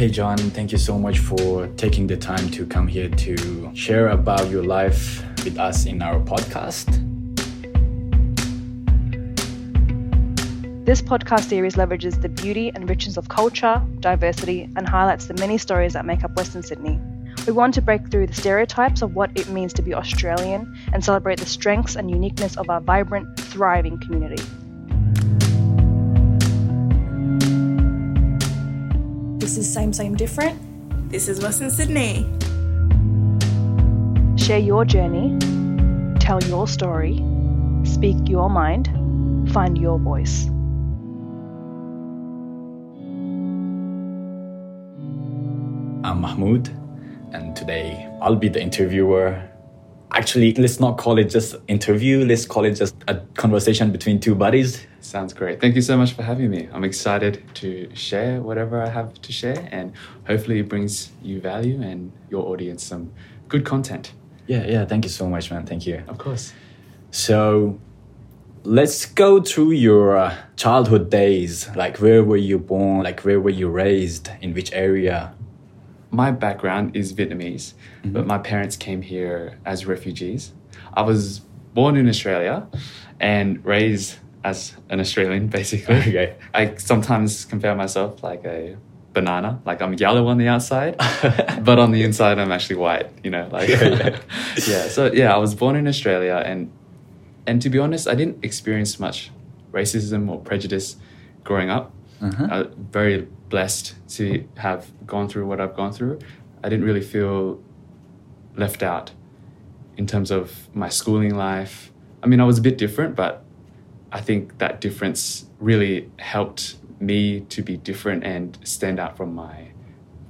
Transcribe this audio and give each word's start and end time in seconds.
Hey, 0.00 0.08
John, 0.08 0.38
thank 0.38 0.72
you 0.72 0.78
so 0.78 0.98
much 0.98 1.18
for 1.18 1.66
taking 1.76 2.06
the 2.06 2.16
time 2.16 2.48
to 2.52 2.64
come 2.64 2.88
here 2.88 3.10
to 3.10 3.70
share 3.74 4.08
about 4.08 4.48
your 4.48 4.64
life 4.64 5.22
with 5.44 5.58
us 5.58 5.84
in 5.84 6.00
our 6.00 6.18
podcast. 6.20 6.86
This 10.86 11.02
podcast 11.02 11.50
series 11.50 11.74
leverages 11.74 12.22
the 12.22 12.30
beauty 12.30 12.72
and 12.74 12.88
richness 12.88 13.18
of 13.18 13.28
culture, 13.28 13.82
diversity, 14.00 14.70
and 14.74 14.88
highlights 14.88 15.26
the 15.26 15.34
many 15.34 15.58
stories 15.58 15.92
that 15.92 16.06
make 16.06 16.24
up 16.24 16.34
Western 16.34 16.62
Sydney. 16.62 16.98
We 17.46 17.52
want 17.52 17.74
to 17.74 17.82
break 17.82 18.10
through 18.10 18.28
the 18.28 18.32
stereotypes 18.32 19.02
of 19.02 19.14
what 19.14 19.30
it 19.34 19.50
means 19.50 19.74
to 19.74 19.82
be 19.82 19.92
Australian 19.92 20.74
and 20.94 21.04
celebrate 21.04 21.40
the 21.40 21.44
strengths 21.44 21.96
and 21.96 22.10
uniqueness 22.10 22.56
of 22.56 22.70
our 22.70 22.80
vibrant, 22.80 23.38
thriving 23.38 23.98
community. 23.98 24.42
This 29.50 29.66
is 29.66 29.74
Same 29.74 29.92
Same 29.92 30.14
Different. 30.14 31.10
This 31.10 31.26
is 31.28 31.40
Western 31.42 31.72
Sydney. 31.72 32.24
Share 34.36 34.60
your 34.60 34.84
journey, 34.84 35.36
tell 36.20 36.40
your 36.44 36.68
story, 36.68 37.16
speak 37.82 38.28
your 38.28 38.48
mind, 38.48 38.86
find 39.52 39.76
your 39.76 39.98
voice. 39.98 40.46
I'm 46.04 46.20
Mahmoud, 46.20 46.68
and 47.32 47.56
today 47.56 48.08
I'll 48.22 48.36
be 48.36 48.48
the 48.48 48.62
interviewer. 48.62 49.49
Actually, 50.12 50.52
let's 50.54 50.80
not 50.80 50.98
call 50.98 51.18
it 51.18 51.30
just 51.30 51.54
interview. 51.68 52.24
Let's 52.24 52.44
call 52.44 52.64
it 52.64 52.72
just 52.72 52.96
a 53.06 53.16
conversation 53.36 53.92
between 53.92 54.18
two 54.18 54.34
buddies. 54.34 54.84
Sounds 55.00 55.32
great. 55.32 55.60
Thank 55.60 55.76
you 55.76 55.82
so 55.82 55.96
much 55.96 56.12
for 56.12 56.22
having 56.22 56.50
me. 56.50 56.68
I'm 56.72 56.84
excited 56.84 57.42
to 57.54 57.88
share 57.94 58.40
whatever 58.40 58.82
I 58.82 58.88
have 58.88 59.14
to 59.22 59.32
share, 59.32 59.68
and 59.70 59.92
hopefully, 60.26 60.60
it 60.60 60.68
brings 60.68 61.12
you 61.22 61.40
value 61.40 61.80
and 61.80 62.12
your 62.28 62.44
audience 62.46 62.82
some 62.82 63.12
good 63.48 63.64
content. 63.64 64.12
Yeah, 64.46 64.66
yeah. 64.66 64.84
Thank 64.84 65.04
you 65.04 65.10
so 65.10 65.28
much, 65.28 65.50
man. 65.50 65.64
Thank 65.64 65.86
you. 65.86 66.02
Of 66.08 66.18
course. 66.18 66.52
So, 67.12 67.78
let's 68.64 69.06
go 69.06 69.40
through 69.40 69.72
your 69.72 70.16
uh, 70.16 70.36
childhood 70.56 71.08
days. 71.10 71.68
Like, 71.76 71.98
where 71.98 72.24
were 72.24 72.36
you 72.36 72.58
born? 72.58 73.04
Like, 73.04 73.20
where 73.20 73.40
were 73.40 73.50
you 73.50 73.68
raised? 73.68 74.28
In 74.42 74.54
which 74.54 74.72
area? 74.72 75.34
My 76.10 76.30
background 76.30 76.96
is 76.96 77.12
Vietnamese, 77.12 77.74
but 78.04 78.26
my 78.26 78.38
parents 78.38 78.76
came 78.76 79.02
here 79.02 79.58
as 79.64 79.86
refugees. 79.86 80.52
I 80.94 81.02
was 81.02 81.40
born 81.74 81.96
in 81.96 82.08
Australia 82.08 82.66
and 83.20 83.64
raised 83.64 84.16
as 84.42 84.74
an 84.88 85.00
Australian, 85.00 85.46
basically. 85.58 85.96
Okay. 85.96 86.36
I 86.52 86.74
sometimes 86.76 87.44
compare 87.44 87.74
myself 87.74 88.22
like 88.22 88.44
a 88.44 88.76
banana, 89.12 89.60
like 89.64 89.82
I'm 89.82 89.94
yellow 89.94 90.26
on 90.28 90.38
the 90.38 90.48
outside, 90.48 90.96
but 91.62 91.78
on 91.78 91.92
the 91.92 92.02
inside 92.02 92.38
I'm 92.38 92.52
actually 92.52 92.76
white. 92.76 93.08
You 93.22 93.30
know, 93.30 93.48
like 93.52 93.68
Yeah. 94.66 94.88
So 94.88 95.12
yeah, 95.12 95.34
I 95.34 95.38
was 95.38 95.54
born 95.54 95.76
in 95.76 95.86
Australia, 95.86 96.42
and 96.44 96.72
and 97.46 97.62
to 97.62 97.70
be 97.70 97.78
honest, 97.78 98.08
I 98.08 98.14
didn't 98.14 98.44
experience 98.44 98.98
much 98.98 99.30
racism 99.72 100.28
or 100.28 100.40
prejudice 100.40 100.96
growing 101.44 101.70
up. 101.70 101.92
Uh-huh. 102.20 102.66
Very 102.90 103.26
blessed 103.50 103.94
to 104.16 104.48
have 104.56 104.90
gone 105.06 105.28
through 105.28 105.46
what 105.46 105.60
I've 105.60 105.76
gone 105.76 105.92
through. 105.92 106.20
I 106.64 106.68
didn't 106.68 106.86
really 106.86 107.02
feel 107.02 107.62
left 108.56 108.82
out 108.82 109.10
in 109.96 110.06
terms 110.06 110.30
of 110.30 110.74
my 110.74 110.88
schooling 110.88 111.34
life. 111.34 111.92
I 112.22 112.26
mean, 112.26 112.40
I 112.40 112.44
was 112.44 112.58
a 112.58 112.62
bit 112.62 112.78
different, 112.78 113.16
but 113.16 113.44
I 114.12 114.20
think 114.20 114.58
that 114.58 114.80
difference 114.80 115.46
really 115.58 116.10
helped 116.18 116.76
me 117.00 117.40
to 117.40 117.62
be 117.62 117.76
different 117.76 118.24
and 118.24 118.58
stand 118.62 118.98
out 118.98 119.16
from 119.16 119.34
my 119.34 119.72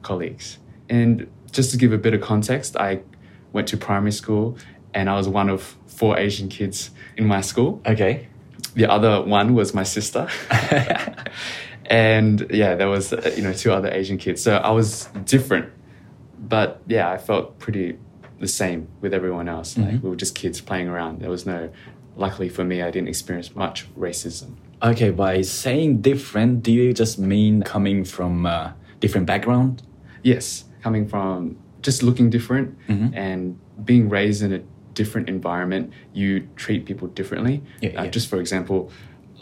colleagues. 0.03 0.59
And 0.89 1.29
just 1.51 1.71
to 1.73 1.77
give 1.77 1.93
a 1.93 1.99
bit 1.99 2.15
of 2.15 2.21
context, 2.21 2.77
I 2.77 3.01
went 3.53 3.69
to 3.69 3.77
primary 3.77 4.13
school 4.13 4.57
and 4.95 5.09
I 5.09 5.17
was 5.17 5.29
one 5.29 5.49
of 5.49 5.77
four 5.87 6.19
Asian 6.19 6.49
kids 6.49 6.91
in 7.17 7.27
my 7.27 7.41
school. 7.41 7.81
Okay. 7.87 8.29
The 8.75 8.87
other 8.91 9.23
one 9.23 9.55
was 9.55 9.75
my 9.75 9.83
sister. 9.83 10.29
and 11.91 12.47
yeah, 12.51 12.75
there 12.77 12.89
was 12.89 13.13
uh, 13.13 13.33
you 13.37 13.43
know 13.43 13.53
two 13.53 13.73
other 13.73 13.91
Asian 13.91 14.17
kids. 14.17 14.41
So 14.43 14.57
I 14.57 14.71
was 14.71 15.07
different, 15.25 15.71
but 16.39 16.81
yeah, 16.87 17.11
I 17.11 17.19
felt 17.19 17.59
pretty 17.59 17.99
the 18.39 18.49
same 18.49 18.89
with 19.03 19.13
everyone 19.13 19.49
else. 19.49 19.77
Like 19.77 20.03
we 20.03 20.09
were 20.09 20.17
just 20.17 20.35
kids 20.35 20.61
playing 20.63 20.89
around. 20.89 21.21
There 21.21 21.29
was 21.29 21.45
no, 21.45 21.69
luckily 22.17 22.49
for 22.49 22.65
me, 22.65 22.81
I 22.81 22.91
didn't 22.91 23.09
experience 23.09 23.55
much 23.55 23.87
racism. 23.99 24.55
Okay, 24.83 25.11
by 25.11 25.43
saying 25.43 26.01
different, 26.01 26.63
do 26.63 26.73
you 26.73 26.95
just 26.95 27.19
mean 27.19 27.63
coming 27.63 28.03
from 28.05 28.47
a 28.47 28.75
different 29.01 29.27
background? 29.27 29.83
Yes, 30.23 30.65
coming 30.83 31.07
from 31.07 31.59
just 31.83 32.03
looking 32.03 32.31
different 32.31 32.79
Mhm. 32.89 33.13
and 33.15 33.59
being 33.85 34.09
raised 34.09 34.43
in 34.43 34.53
a 34.55 34.61
different 34.95 35.29
environment, 35.29 35.93
you 36.15 36.49
treat 36.57 36.87
people 36.87 37.09
differently. 37.09 37.63
Yeah, 37.83 37.91
Uh, 37.91 38.05
yeah. 38.05 38.11
Just 38.11 38.29
for 38.29 38.41
example, 38.41 38.91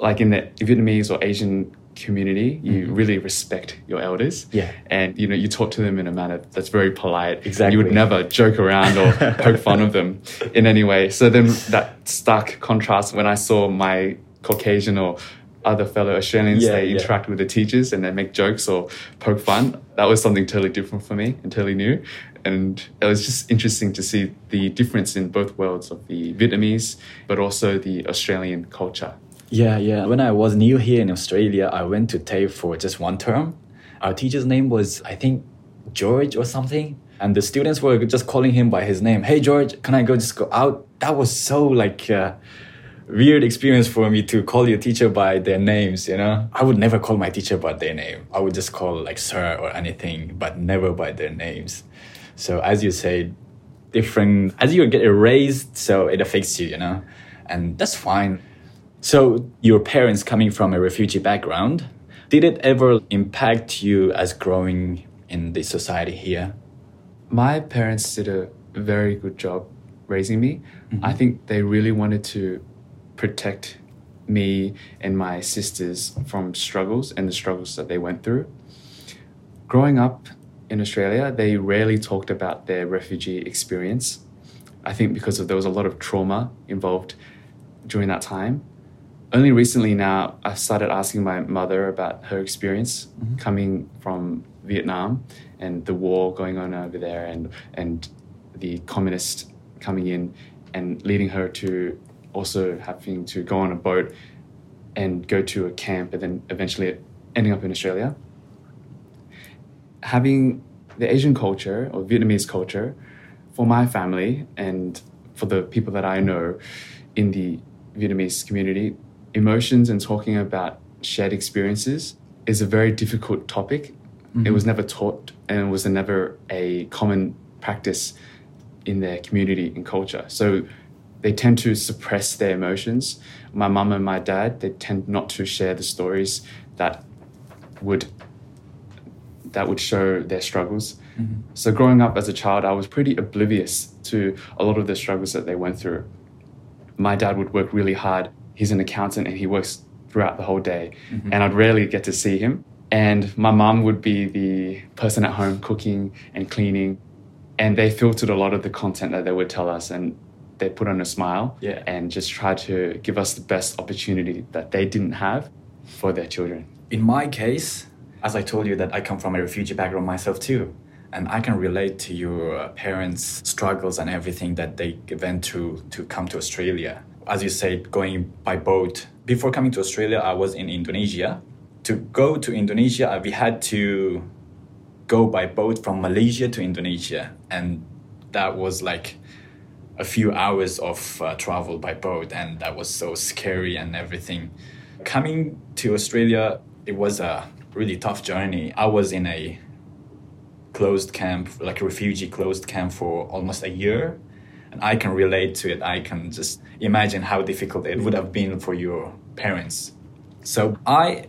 like 0.00 0.20
in 0.20 0.30
the 0.30 0.42
Vietnamese 0.60 1.08
or 1.12 1.22
Asian 1.22 1.70
community, 2.04 2.60
you 2.62 2.92
really 2.92 3.18
respect 3.18 3.78
your 3.86 4.00
elders. 4.00 4.44
Mm-hmm. 4.46 4.56
Yeah. 4.56 4.72
And 4.86 5.18
you 5.18 5.26
know, 5.26 5.34
you 5.34 5.48
talk 5.48 5.70
to 5.72 5.80
them 5.80 5.98
in 5.98 6.06
a 6.06 6.12
manner 6.12 6.38
that's 6.52 6.68
very 6.68 6.90
polite. 6.90 7.46
Exactly. 7.46 7.78
You 7.78 7.84
would 7.84 7.92
never 7.92 8.22
joke 8.22 8.58
around 8.58 8.96
or 8.98 9.12
poke 9.38 9.60
fun 9.60 9.80
of 9.80 9.92
them 9.92 10.22
in 10.54 10.66
any 10.66 10.84
way. 10.84 11.10
So 11.10 11.28
then 11.30 11.46
that 11.70 12.08
stark 12.08 12.58
contrast 12.60 13.14
when 13.14 13.26
I 13.26 13.34
saw 13.34 13.68
my 13.68 14.16
Caucasian 14.42 14.98
or 14.98 15.18
other 15.64 15.84
fellow 15.84 16.16
Australians, 16.16 16.64
Yeah, 16.64 16.72
they 16.72 16.86
yeah. 16.86 16.96
interact 16.96 17.28
with 17.28 17.38
the 17.38 17.44
teachers 17.44 17.92
and 17.92 18.04
they 18.04 18.10
make 18.10 18.32
jokes 18.32 18.68
or 18.68 18.88
poke 19.18 19.40
fun. 19.40 19.80
That 19.96 20.04
was 20.04 20.22
something 20.22 20.46
totally 20.46 20.70
different 20.70 21.04
for 21.04 21.14
me 21.14 21.36
and 21.42 21.52
totally 21.52 21.74
new. 21.74 22.02
And 22.44 22.82
it 23.02 23.04
was 23.04 23.26
just 23.26 23.50
interesting 23.50 23.92
to 23.94 24.02
see 24.02 24.32
the 24.50 24.70
difference 24.70 25.16
in 25.16 25.28
both 25.28 25.58
worlds 25.58 25.90
of 25.90 26.06
the 26.06 26.32
Vietnamese, 26.34 26.96
but 27.26 27.38
also 27.38 27.78
the 27.78 28.06
Australian 28.06 28.66
culture. 28.66 29.14
Yeah, 29.50 29.78
yeah. 29.78 30.04
When 30.04 30.20
I 30.20 30.30
was 30.32 30.54
new 30.54 30.76
here 30.76 31.00
in 31.00 31.10
Australia, 31.10 31.70
I 31.72 31.82
went 31.82 32.10
to 32.10 32.18
TAFE 32.18 32.52
for 32.52 32.76
just 32.76 33.00
one 33.00 33.16
term. 33.16 33.56
Our 34.02 34.12
teacher's 34.12 34.44
name 34.44 34.68
was, 34.68 35.00
I 35.02 35.14
think, 35.14 35.44
George 35.92 36.36
or 36.36 36.44
something. 36.44 37.00
And 37.18 37.34
the 37.34 37.42
students 37.42 37.80
were 37.80 37.98
just 38.04 38.26
calling 38.26 38.52
him 38.52 38.68
by 38.68 38.84
his 38.84 39.00
name. 39.00 39.22
Hey, 39.22 39.40
George, 39.40 39.80
can 39.82 39.94
I 39.94 40.02
go 40.02 40.16
just 40.16 40.36
go 40.36 40.48
out? 40.52 40.86
That 41.00 41.16
was 41.16 41.34
so 41.34 41.66
like 41.66 42.10
uh, 42.10 42.34
weird 43.08 43.42
experience 43.42 43.88
for 43.88 44.10
me 44.10 44.22
to 44.24 44.42
call 44.42 44.68
your 44.68 44.78
teacher 44.78 45.08
by 45.08 45.38
their 45.38 45.58
names, 45.58 46.06
you 46.06 46.18
know? 46.18 46.48
I 46.52 46.62
would 46.62 46.76
never 46.76 46.98
call 46.98 47.16
my 47.16 47.30
teacher 47.30 47.56
by 47.56 47.72
their 47.72 47.94
name. 47.94 48.26
I 48.32 48.40
would 48.40 48.54
just 48.54 48.72
call 48.72 49.02
like 49.02 49.18
sir 49.18 49.56
or 49.58 49.74
anything, 49.74 50.36
but 50.38 50.58
never 50.58 50.92
by 50.92 51.12
their 51.12 51.30
names. 51.30 51.84
So 52.36 52.60
as 52.60 52.84
you 52.84 52.90
say, 52.90 53.32
different, 53.92 54.54
as 54.58 54.74
you 54.74 54.86
get 54.86 55.04
raised, 55.06 55.76
so 55.76 56.06
it 56.06 56.20
affects 56.20 56.60
you, 56.60 56.68
you 56.68 56.76
know? 56.76 57.02
And 57.46 57.78
that's 57.78 57.94
fine. 57.94 58.42
So, 59.00 59.48
your 59.60 59.78
parents 59.78 60.24
coming 60.24 60.50
from 60.50 60.74
a 60.74 60.80
refugee 60.80 61.20
background, 61.20 61.88
did 62.28 62.42
it 62.42 62.58
ever 62.58 62.98
impact 63.10 63.82
you 63.82 64.12
as 64.12 64.32
growing 64.32 65.06
in 65.28 65.52
the 65.52 65.62
society 65.62 66.16
here? 66.16 66.54
My 67.30 67.60
parents 67.60 68.16
did 68.16 68.26
a 68.26 68.48
very 68.74 69.14
good 69.14 69.38
job 69.38 69.66
raising 70.08 70.40
me. 70.40 70.62
Mm-hmm. 70.90 71.04
I 71.04 71.12
think 71.12 71.46
they 71.46 71.62
really 71.62 71.92
wanted 71.92 72.24
to 72.24 72.64
protect 73.16 73.78
me 74.26 74.74
and 75.00 75.16
my 75.16 75.40
sisters 75.40 76.18
from 76.26 76.54
struggles 76.54 77.12
and 77.12 77.28
the 77.28 77.32
struggles 77.32 77.76
that 77.76 77.88
they 77.88 77.98
went 77.98 78.22
through. 78.24 78.50
Growing 79.68 79.98
up 79.98 80.28
in 80.68 80.80
Australia, 80.80 81.30
they 81.30 81.56
rarely 81.56 81.98
talked 81.98 82.30
about 82.30 82.66
their 82.66 82.86
refugee 82.86 83.38
experience. 83.38 84.20
I 84.84 84.92
think 84.92 85.14
because 85.14 85.38
of 85.38 85.46
there 85.46 85.56
was 85.56 85.64
a 85.64 85.70
lot 85.70 85.86
of 85.86 85.98
trauma 85.98 86.50
involved 86.66 87.14
during 87.86 88.08
that 88.08 88.22
time. 88.22 88.64
Only 89.30 89.52
recently 89.52 89.94
now 89.94 90.38
I've 90.42 90.58
started 90.58 90.90
asking 90.90 91.22
my 91.22 91.40
mother 91.40 91.88
about 91.88 92.24
her 92.26 92.38
experience 92.38 93.06
mm-hmm. 93.06 93.36
coming 93.36 93.90
from 94.00 94.44
Vietnam 94.64 95.24
and 95.58 95.84
the 95.84 95.92
war 95.92 96.32
going 96.32 96.56
on 96.56 96.72
over 96.72 96.98
there 96.98 97.26
and 97.26 97.50
and 97.74 98.08
the 98.56 98.78
communists 98.80 99.46
coming 99.80 100.06
in 100.06 100.34
and 100.72 101.04
leading 101.04 101.28
her 101.28 101.48
to 101.48 102.00
also 102.32 102.78
having 102.78 103.24
to 103.26 103.42
go 103.42 103.58
on 103.58 103.70
a 103.70 103.74
boat 103.74 104.14
and 104.96 105.28
go 105.28 105.42
to 105.42 105.66
a 105.66 105.72
camp 105.72 106.14
and 106.14 106.22
then 106.22 106.42
eventually 106.48 106.98
ending 107.36 107.52
up 107.52 107.62
in 107.62 107.70
Australia. 107.70 108.16
Having 110.02 110.62
the 110.96 111.12
Asian 111.12 111.34
culture 111.34 111.90
or 111.92 112.02
Vietnamese 112.02 112.48
culture 112.48 112.96
for 113.52 113.66
my 113.66 113.86
family 113.86 114.46
and 114.56 115.00
for 115.34 115.46
the 115.46 115.62
people 115.62 115.92
that 115.92 116.04
I 116.04 116.20
know 116.20 116.58
in 117.14 117.30
the 117.32 117.60
Vietnamese 117.96 118.46
community, 118.46 118.96
emotions 119.34 119.90
and 119.90 120.00
talking 120.00 120.36
about 120.36 120.80
shared 121.02 121.32
experiences 121.32 122.16
is 122.46 122.60
a 122.60 122.66
very 122.66 122.92
difficult 122.92 123.48
topic. 123.48 123.94
It 124.44 124.50
was 124.50 124.62
mm-hmm. 124.62 124.68
never 124.68 124.82
taught 124.82 125.32
and 125.48 125.58
it 125.60 125.70
was 125.70 125.84
never 125.86 126.38
a 126.50 126.84
common 126.86 127.34
practice 127.60 128.14
in 128.86 129.00
their 129.00 129.18
community 129.18 129.72
and 129.74 129.84
culture. 129.84 130.24
So 130.28 130.62
they 131.22 131.32
tend 131.32 131.58
to 131.58 131.74
suppress 131.74 132.36
their 132.36 132.54
emotions. 132.54 133.20
My 133.52 133.68
mum 133.68 133.92
and 133.92 134.04
my 134.04 134.18
dad, 134.18 134.60
they 134.60 134.70
tend 134.70 135.08
not 135.08 135.28
to 135.30 135.44
share 135.44 135.74
the 135.74 135.82
stories 135.82 136.42
that 136.76 137.04
would 137.82 138.06
that 139.52 139.66
would 139.66 139.80
show 139.80 140.22
their 140.22 140.42
struggles. 140.42 140.96
Mm-hmm. 141.18 141.40
So 141.54 141.72
growing 141.72 142.02
up 142.02 142.16
as 142.16 142.28
a 142.28 142.32
child, 142.32 142.64
I 142.64 142.72
was 142.72 142.86
pretty 142.86 143.16
oblivious 143.16 143.86
to 144.04 144.36
a 144.58 144.64
lot 144.64 144.78
of 144.78 144.86
the 144.86 144.94
struggles 144.94 145.32
that 145.32 145.46
they 145.46 145.54
went 145.54 145.78
through. 145.78 146.04
My 146.98 147.16
dad 147.16 147.38
would 147.38 147.54
work 147.54 147.72
really 147.72 147.94
hard. 147.94 148.30
He's 148.58 148.72
an 148.72 148.80
accountant 148.80 149.28
and 149.28 149.36
he 149.36 149.46
works 149.46 149.82
throughout 150.08 150.36
the 150.36 150.42
whole 150.42 150.58
day, 150.58 150.90
and 151.32 151.36
I'd 151.44 151.54
rarely 151.54 151.86
get 151.86 152.02
to 152.04 152.12
see 152.12 152.38
him. 152.38 152.64
And 152.90 153.22
my 153.38 153.52
mum 153.52 153.84
would 153.84 154.00
be 154.02 154.24
the 154.38 154.80
person 154.96 155.24
at 155.24 155.32
home 155.32 155.60
cooking 155.60 156.12
and 156.34 156.50
cleaning, 156.50 156.98
and 157.56 157.78
they 157.78 157.88
filtered 157.88 158.30
a 158.30 158.34
lot 158.34 158.52
of 158.54 158.64
the 158.64 158.70
content 158.70 159.12
that 159.12 159.24
they 159.24 159.30
would 159.30 159.48
tell 159.48 159.68
us 159.68 159.92
and 159.92 160.18
they 160.58 160.68
put 160.68 160.88
on 160.88 161.00
a 161.00 161.04
smile 161.04 161.56
Yeah. 161.60 161.84
and 161.86 162.10
just 162.10 162.30
try 162.32 162.54
to 162.66 162.98
give 163.06 163.16
us 163.16 163.34
the 163.34 163.42
best 163.42 163.78
opportunity 163.80 164.44
that 164.50 164.72
they 164.72 164.84
didn't 164.86 165.12
have 165.12 165.50
for 165.84 166.12
their 166.12 166.26
children. 166.26 166.64
In 166.90 167.00
my 167.02 167.28
case, 167.28 167.86
as 168.24 168.34
I 168.34 168.42
told 168.42 168.66
you 168.66 168.74
that 168.76 168.92
I 168.92 169.00
come 169.00 169.18
from 169.20 169.36
a 169.36 169.40
refugee 169.40 169.74
background 169.74 170.04
myself 170.06 170.40
too, 170.40 170.74
and 171.12 171.28
I 171.28 171.40
can 171.40 171.56
relate 171.58 171.94
to 172.06 172.12
your 172.14 172.58
uh, 172.58 172.68
parents' 172.70 173.40
struggles 173.48 174.00
and 174.00 174.10
everything 174.10 174.56
that 174.56 174.76
they 174.78 174.98
went 175.22 175.44
through 175.46 175.70
to 175.90 176.02
come 176.06 176.26
to 176.32 176.36
Australia. 176.38 176.94
As 177.28 177.42
you 177.42 177.50
said, 177.50 177.90
going 177.90 178.32
by 178.42 178.56
boat. 178.56 179.06
Before 179.26 179.50
coming 179.50 179.70
to 179.72 179.80
Australia, 179.80 180.16
I 180.16 180.32
was 180.32 180.54
in 180.54 180.70
Indonesia. 180.70 181.42
To 181.82 181.96
go 181.96 182.36
to 182.36 182.54
Indonesia, 182.54 183.12
uh, 183.12 183.20
we 183.22 183.32
had 183.32 183.60
to 183.62 184.22
go 185.06 185.26
by 185.26 185.44
boat 185.44 185.84
from 185.84 186.00
Malaysia 186.00 186.48
to 186.48 186.62
Indonesia, 186.62 187.36
and 187.50 187.84
that 188.32 188.56
was 188.56 188.82
like 188.82 189.16
a 189.98 190.04
few 190.04 190.32
hours 190.32 190.78
of 190.78 191.20
uh, 191.20 191.34
travel 191.34 191.76
by 191.78 191.92
boat, 191.92 192.32
and 192.32 192.60
that 192.60 192.74
was 192.74 192.88
so 192.88 193.14
scary 193.14 193.76
and 193.76 193.94
everything. 193.94 194.50
Coming 195.04 195.60
to 195.76 195.92
Australia, 195.92 196.60
it 196.86 196.96
was 196.96 197.20
a 197.20 197.46
really 197.74 197.98
tough 197.98 198.22
journey. 198.22 198.72
I 198.72 198.86
was 198.86 199.12
in 199.12 199.26
a 199.26 199.58
closed 200.72 201.12
camp, 201.12 201.60
like 201.60 201.82
a 201.82 201.84
refugee 201.84 202.28
closed 202.28 202.66
camp 202.66 202.92
for 202.92 203.26
almost 203.28 203.62
a 203.64 203.68
year. 203.68 204.18
And 204.70 204.82
I 204.82 204.96
can 204.96 205.12
relate 205.12 205.54
to 205.56 205.72
it. 205.72 205.82
I 205.82 206.00
can 206.00 206.30
just 206.30 206.60
imagine 206.80 207.22
how 207.22 207.42
difficult 207.42 207.86
it 207.86 208.00
would 208.00 208.14
have 208.14 208.32
been 208.32 208.60
for 208.60 208.74
your 208.74 209.14
parents. 209.36 209.92
So 210.42 210.76
I 210.86 211.28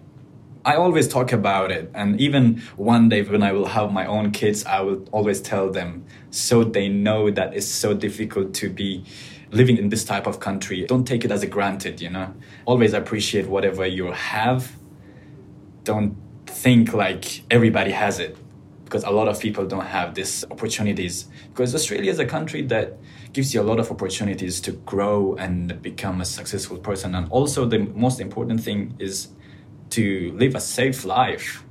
I 0.65 0.75
always 0.75 1.07
talk 1.07 1.31
about 1.31 1.71
it, 1.71 1.89
and 1.93 2.19
even 2.19 2.61
one 2.75 3.07
day 3.07 3.21
when 3.21 3.43
I 3.43 3.53
will 3.53 3.67
have 3.67 3.93
my 3.93 4.05
own 4.05 4.31
kids, 4.31 4.65
I 4.65 4.81
will 4.81 5.05
always 5.11 5.39
tell 5.41 5.71
them 5.71 6.05
so 6.31 6.65
they 6.65 6.89
know 6.89 7.31
that 7.31 7.55
it's 7.55 7.65
so 7.65 7.93
difficult 7.93 8.53
to 8.55 8.69
be 8.69 9.05
living 9.51 9.77
in 9.77 9.89
this 9.89 10.03
type 10.03 10.27
of 10.27 10.39
country. 10.39 10.85
Don't 10.85 11.05
take 11.05 11.23
it 11.23 11.31
as 11.31 11.43
a 11.43 11.47
granted, 11.47 12.01
you 12.01 12.09
know. 12.09 12.33
Always 12.65 12.93
appreciate 12.93 13.47
whatever 13.47 13.85
you 13.85 14.11
have. 14.11 14.75
Don't 15.85 16.17
think 16.45 16.93
like 16.93 17.43
everybody 17.49 17.91
has 17.91 18.19
it 18.19 18.37
because 18.83 19.03
a 19.03 19.11
lot 19.11 19.27
of 19.27 19.39
people 19.39 19.65
don't 19.65 19.85
have 19.85 20.15
these 20.15 20.43
opportunities. 20.51 21.27
Because 21.49 21.73
Australia 21.73 22.11
is 22.11 22.19
a 22.19 22.25
country 22.25 22.63
that 22.63 22.97
gives 23.33 23.53
you 23.53 23.61
a 23.61 23.63
lot 23.63 23.79
of 23.79 23.91
opportunities 23.91 24.59
to 24.61 24.71
grow 24.71 25.35
and 25.35 25.81
become 25.81 26.21
a 26.21 26.25
successful 26.25 26.77
person. 26.77 27.15
And 27.15 27.29
also, 27.29 27.65
the 27.65 27.79
most 27.79 28.19
important 28.19 28.61
thing 28.61 28.95
is 28.99 29.29
to 29.91 30.31
live 30.35 30.55
a 30.55 30.59
safe 30.61 31.05
life. 31.05 31.63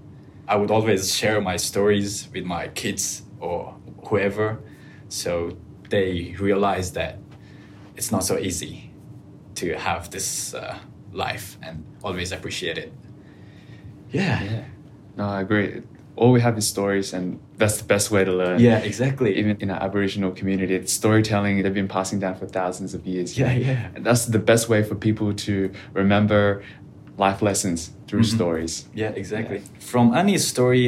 I 0.47 0.57
would 0.57 0.71
always 0.71 1.15
share 1.15 1.41
my 1.41 1.57
stories 1.57 2.29
with 2.33 2.45
my 2.45 2.69
kids 2.69 3.23
or 3.41 3.75
whoever 4.07 4.61
so 5.09 5.57
they 5.91 6.35
realize 6.39 6.93
that 6.93 7.19
it's 7.97 8.11
not 8.13 8.25
so 8.25 8.39
easy 8.39 8.91
to 9.57 9.77
have 9.77 10.11
this 10.11 10.55
uh, 10.55 10.79
life 11.13 11.59
and 11.63 11.85
always 12.03 12.33
appreciate 12.33 12.79
it. 12.79 12.93
Yeah. 14.11 14.43
Yeah. 14.43 14.65
No, 15.17 15.25
I 15.25 15.41
agree. 15.41 15.83
All 16.19 16.33
we 16.33 16.41
have 16.41 16.59
is 16.59 16.67
stories, 16.67 17.13
and 17.13 17.39
that's 17.57 17.79
the 17.79 17.85
best 17.85 18.11
way 18.11 18.25
to 18.25 18.33
learn. 18.33 18.59
Yeah, 18.61 18.79
exactly. 18.79 19.37
Even 19.39 19.57
in 19.61 19.71
our 19.71 19.81
Aboriginal 19.83 20.33
community, 20.33 20.75
it's 20.75 20.93
storytelling 20.93 21.63
they've 21.63 21.73
been 21.83 21.89
passing 21.89 22.19
down 22.19 22.35
for 22.35 22.47
thousands 22.47 22.93
of 22.95 23.07
years. 23.07 23.39
Yeah, 23.39 23.53
yeah. 23.53 23.89
And 23.95 24.05
that's 24.05 24.27
the 24.27 24.39
best 24.41 24.69
way 24.69 24.83
for 24.83 24.95
people 24.97 25.33
to 25.47 25.71
remember 25.95 26.63
life 27.17 27.41
lessons 27.43 27.91
through 28.09 28.23
Mhm. 28.23 28.35
stories. 28.37 28.87
Yeah, 28.95 29.11
exactly. 29.23 29.61
From 29.79 30.15
any 30.15 30.39
story, 30.39 30.85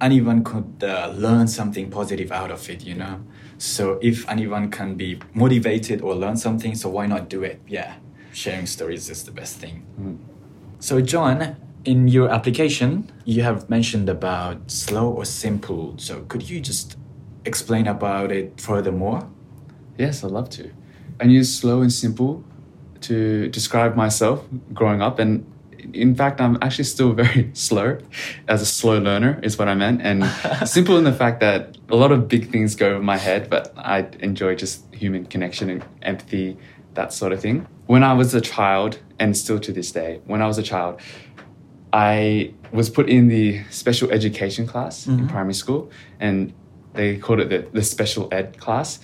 anyone 0.00 0.42
could 0.44 0.82
uh, 0.82 1.12
learn 1.16 1.46
something 1.48 1.90
positive 1.90 2.30
out 2.32 2.50
of 2.50 2.68
it, 2.68 2.84
you 2.84 2.94
know? 2.94 3.16
So 3.58 3.98
if 4.02 4.28
anyone 4.28 4.70
can 4.70 4.96
be 4.96 5.18
motivated 5.34 6.00
or 6.02 6.14
learn 6.14 6.36
something, 6.36 6.74
so 6.74 6.88
why 6.90 7.06
not 7.06 7.28
do 7.30 7.42
it? 7.44 7.60
Yeah, 7.68 7.94
sharing 8.32 8.66
stories 8.66 9.08
is 9.08 9.24
the 9.24 9.30
best 9.32 9.56
thing. 9.62 9.82
Mm. 10.00 10.16
So, 10.80 11.00
John, 11.00 11.56
in 11.84 12.08
your 12.08 12.28
application, 12.30 13.10
you 13.24 13.42
have 13.42 13.68
mentioned 13.68 14.08
about 14.08 14.70
slow 14.70 15.10
or 15.10 15.24
simple. 15.24 15.94
So, 15.98 16.22
could 16.28 16.48
you 16.48 16.60
just 16.60 16.96
explain 17.44 17.86
about 17.86 18.30
it 18.30 18.60
furthermore? 18.60 19.28
Yes, 19.98 20.24
I'd 20.24 20.30
love 20.30 20.50
to. 20.50 20.70
I 21.20 21.24
use 21.24 21.54
slow 21.54 21.82
and 21.82 21.92
simple 21.92 22.44
to 23.02 23.48
describe 23.48 23.96
myself 23.96 24.44
growing 24.72 25.02
up. 25.02 25.18
And 25.18 25.46
in 25.92 26.14
fact, 26.14 26.40
I'm 26.40 26.56
actually 26.62 26.84
still 26.84 27.12
very 27.12 27.50
slow 27.54 27.98
as 28.48 28.62
a 28.62 28.66
slow 28.66 28.98
learner, 28.98 29.40
is 29.42 29.58
what 29.58 29.68
I 29.68 29.74
meant. 29.74 30.02
And 30.02 30.24
simple 30.68 30.96
in 30.98 31.04
the 31.04 31.12
fact 31.12 31.40
that 31.40 31.76
a 31.90 31.96
lot 31.96 32.12
of 32.12 32.28
big 32.28 32.50
things 32.50 32.74
go 32.74 32.90
over 32.90 33.02
my 33.02 33.18
head, 33.18 33.50
but 33.50 33.72
I 33.76 34.08
enjoy 34.20 34.54
just 34.54 34.92
human 34.94 35.26
connection 35.26 35.68
and 35.68 35.84
empathy, 36.02 36.56
that 36.94 37.12
sort 37.12 37.32
of 37.32 37.40
thing. 37.40 37.66
When 37.86 38.04
I 38.04 38.14
was 38.14 38.34
a 38.34 38.40
child, 38.40 38.98
and 39.18 39.36
still 39.36 39.58
to 39.60 39.72
this 39.72 39.92
day, 39.92 40.20
when 40.24 40.40
I 40.42 40.46
was 40.46 40.58
a 40.58 40.62
child, 40.62 41.00
I 41.92 42.52
was 42.72 42.88
put 42.90 43.08
in 43.08 43.28
the 43.28 43.60
special 43.70 44.10
education 44.10 44.66
class 44.66 45.06
in 45.06 45.18
Mhm. 45.20 45.28
primary 45.28 45.54
school, 45.54 45.90
and 46.20 46.52
they 46.94 47.16
called 47.16 47.40
it 47.40 47.48
the, 47.50 47.66
the 47.72 47.82
special 47.82 48.28
ed 48.32 48.58
class 48.58 48.98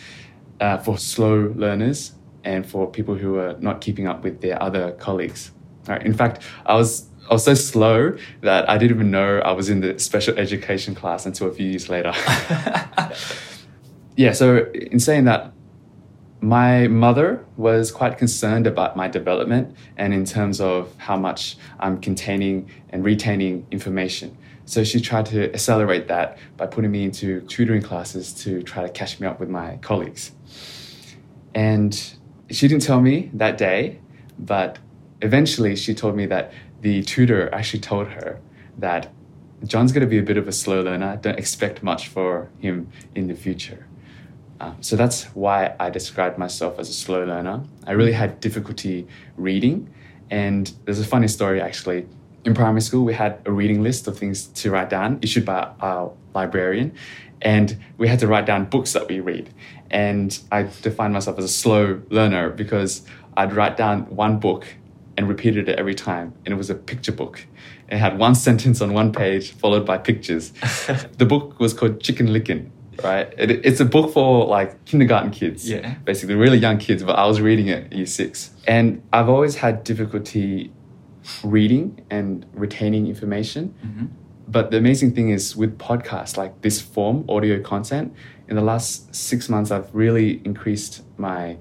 uh, 0.60 0.78
for 0.78 0.98
slow 0.98 1.52
learners 1.56 2.12
and 2.44 2.66
for 2.66 2.90
people 2.90 3.14
who 3.14 3.38
are 3.38 3.56
not 3.60 3.80
keeping 3.80 4.06
up 4.08 4.24
with 4.24 4.40
their 4.40 4.60
other 4.62 4.92
colleagues. 4.92 5.52
Right. 5.86 6.04
In 6.04 6.12
fact, 6.14 6.42
I 6.66 6.74
was 6.74 7.04
I 7.30 7.34
was 7.34 7.44
so 7.44 7.52
slow 7.54 8.16
that 8.40 8.68
I 8.70 8.78
didn't 8.78 8.96
even 8.96 9.10
know 9.10 9.40
I 9.44 9.52
was 9.52 9.68
in 9.68 9.80
the 9.80 9.98
special 9.98 10.34
education 10.38 10.94
class 10.94 11.26
until 11.26 11.48
a 11.48 11.52
few 11.52 11.66
years 11.68 11.90
later. 11.90 12.12
yeah. 14.16 14.32
So 14.32 14.66
in 14.74 14.98
saying 14.98 15.24
that, 15.24 15.52
my 16.40 16.86
mother 16.88 17.44
was 17.56 17.90
quite 17.90 18.16
concerned 18.16 18.66
about 18.66 18.96
my 18.96 19.08
development 19.08 19.76
and 19.96 20.14
in 20.14 20.24
terms 20.24 20.60
of 20.60 20.94
how 20.96 21.16
much 21.16 21.56
I'm 21.80 22.00
containing 22.00 22.70
and 22.90 23.04
retaining 23.04 23.66
information. 23.70 24.36
So 24.64 24.84
she 24.84 25.00
tried 25.00 25.26
to 25.26 25.52
accelerate 25.52 26.08
that 26.08 26.38
by 26.56 26.66
putting 26.66 26.90
me 26.90 27.04
into 27.04 27.40
tutoring 27.42 27.82
classes 27.82 28.32
to 28.44 28.62
try 28.62 28.82
to 28.82 28.88
catch 28.88 29.18
me 29.18 29.26
up 29.26 29.40
with 29.40 29.48
my 29.48 29.78
colleagues. 29.78 30.32
And 31.54 31.94
she 32.50 32.68
didn't 32.68 32.82
tell 32.82 33.00
me 33.00 33.30
that 33.34 33.58
day, 33.58 33.98
but 34.38 34.78
eventually 35.22 35.74
she 35.74 35.94
told 35.94 36.14
me 36.14 36.26
that 36.26 36.52
the 36.82 37.02
tutor 37.02 37.52
actually 37.52 37.80
told 37.80 38.08
her 38.08 38.40
that 38.78 39.10
John's 39.64 39.90
going 39.90 40.02
to 40.02 40.06
be 40.06 40.18
a 40.18 40.22
bit 40.22 40.36
of 40.36 40.46
a 40.46 40.52
slow 40.52 40.82
learner. 40.82 41.16
Don't 41.16 41.38
expect 41.38 41.82
much 41.82 42.06
for 42.06 42.48
him 42.60 42.92
in 43.14 43.26
the 43.26 43.34
future. 43.34 43.87
Um, 44.60 44.76
so 44.80 44.96
that's 44.96 45.24
why 45.34 45.74
I 45.78 45.90
described 45.90 46.38
myself 46.38 46.78
as 46.78 46.88
a 46.88 46.92
slow 46.92 47.24
learner. 47.24 47.62
I 47.86 47.92
really 47.92 48.12
had 48.12 48.40
difficulty 48.40 49.06
reading. 49.36 49.92
And 50.30 50.72
there's 50.84 51.00
a 51.00 51.04
funny 51.04 51.28
story 51.28 51.60
actually. 51.60 52.06
In 52.44 52.54
primary 52.54 52.80
school, 52.80 53.04
we 53.04 53.14
had 53.14 53.40
a 53.46 53.52
reading 53.52 53.82
list 53.82 54.06
of 54.08 54.18
things 54.18 54.46
to 54.46 54.70
write 54.70 54.90
down 54.90 55.18
issued 55.22 55.44
by 55.44 55.70
our 55.80 56.12
librarian. 56.34 56.94
And 57.40 57.78
we 57.98 58.08
had 58.08 58.18
to 58.20 58.26
write 58.26 58.46
down 58.46 58.64
books 58.64 58.92
that 58.94 59.08
we 59.08 59.20
read. 59.20 59.52
And 59.90 60.38
I 60.50 60.68
defined 60.82 61.14
myself 61.14 61.38
as 61.38 61.44
a 61.44 61.48
slow 61.48 62.02
learner 62.10 62.50
because 62.50 63.02
I'd 63.36 63.52
write 63.52 63.76
down 63.76 64.02
one 64.14 64.38
book 64.38 64.66
and 65.16 65.28
repeated 65.28 65.68
it 65.68 65.78
every 65.78 65.94
time. 65.94 66.34
And 66.44 66.52
it 66.52 66.56
was 66.56 66.70
a 66.70 66.74
picture 66.74 67.12
book. 67.12 67.44
It 67.88 67.98
had 67.98 68.18
one 68.18 68.34
sentence 68.34 68.80
on 68.80 68.92
one 68.92 69.12
page 69.12 69.52
followed 69.52 69.86
by 69.86 69.98
pictures. 69.98 70.50
the 71.16 71.26
book 71.26 71.58
was 71.60 71.72
called 71.74 72.00
Chicken 72.00 72.28
Licken 72.28 72.70
right? 73.02 73.32
It, 73.38 73.50
it's 73.64 73.80
a 73.80 73.84
book 73.84 74.12
for 74.12 74.46
like 74.46 74.84
kindergarten 74.84 75.30
kids, 75.30 75.68
Yeah. 75.68 75.94
basically 76.04 76.34
really 76.34 76.58
young 76.58 76.78
kids. 76.78 77.02
But 77.02 77.16
I 77.18 77.26
was 77.26 77.40
reading 77.40 77.68
it 77.68 77.86
at 77.86 77.92
year 77.92 78.06
six, 78.06 78.50
and 78.66 79.02
I've 79.12 79.28
always 79.28 79.56
had 79.56 79.84
difficulty 79.84 80.72
reading 81.44 82.04
and 82.10 82.46
retaining 82.52 83.06
information. 83.06 83.74
Mm-hmm. 83.84 84.06
But 84.48 84.70
the 84.70 84.78
amazing 84.78 85.14
thing 85.14 85.28
is 85.28 85.54
with 85.56 85.76
podcasts 85.78 86.36
like 86.36 86.62
this 86.62 86.80
form, 86.80 87.24
audio 87.28 87.60
content, 87.62 88.14
in 88.48 88.56
the 88.56 88.62
last 88.62 89.14
six 89.14 89.48
months, 89.50 89.70
I've 89.70 89.94
really 89.94 90.40
increased 90.44 91.02
my 91.18 91.58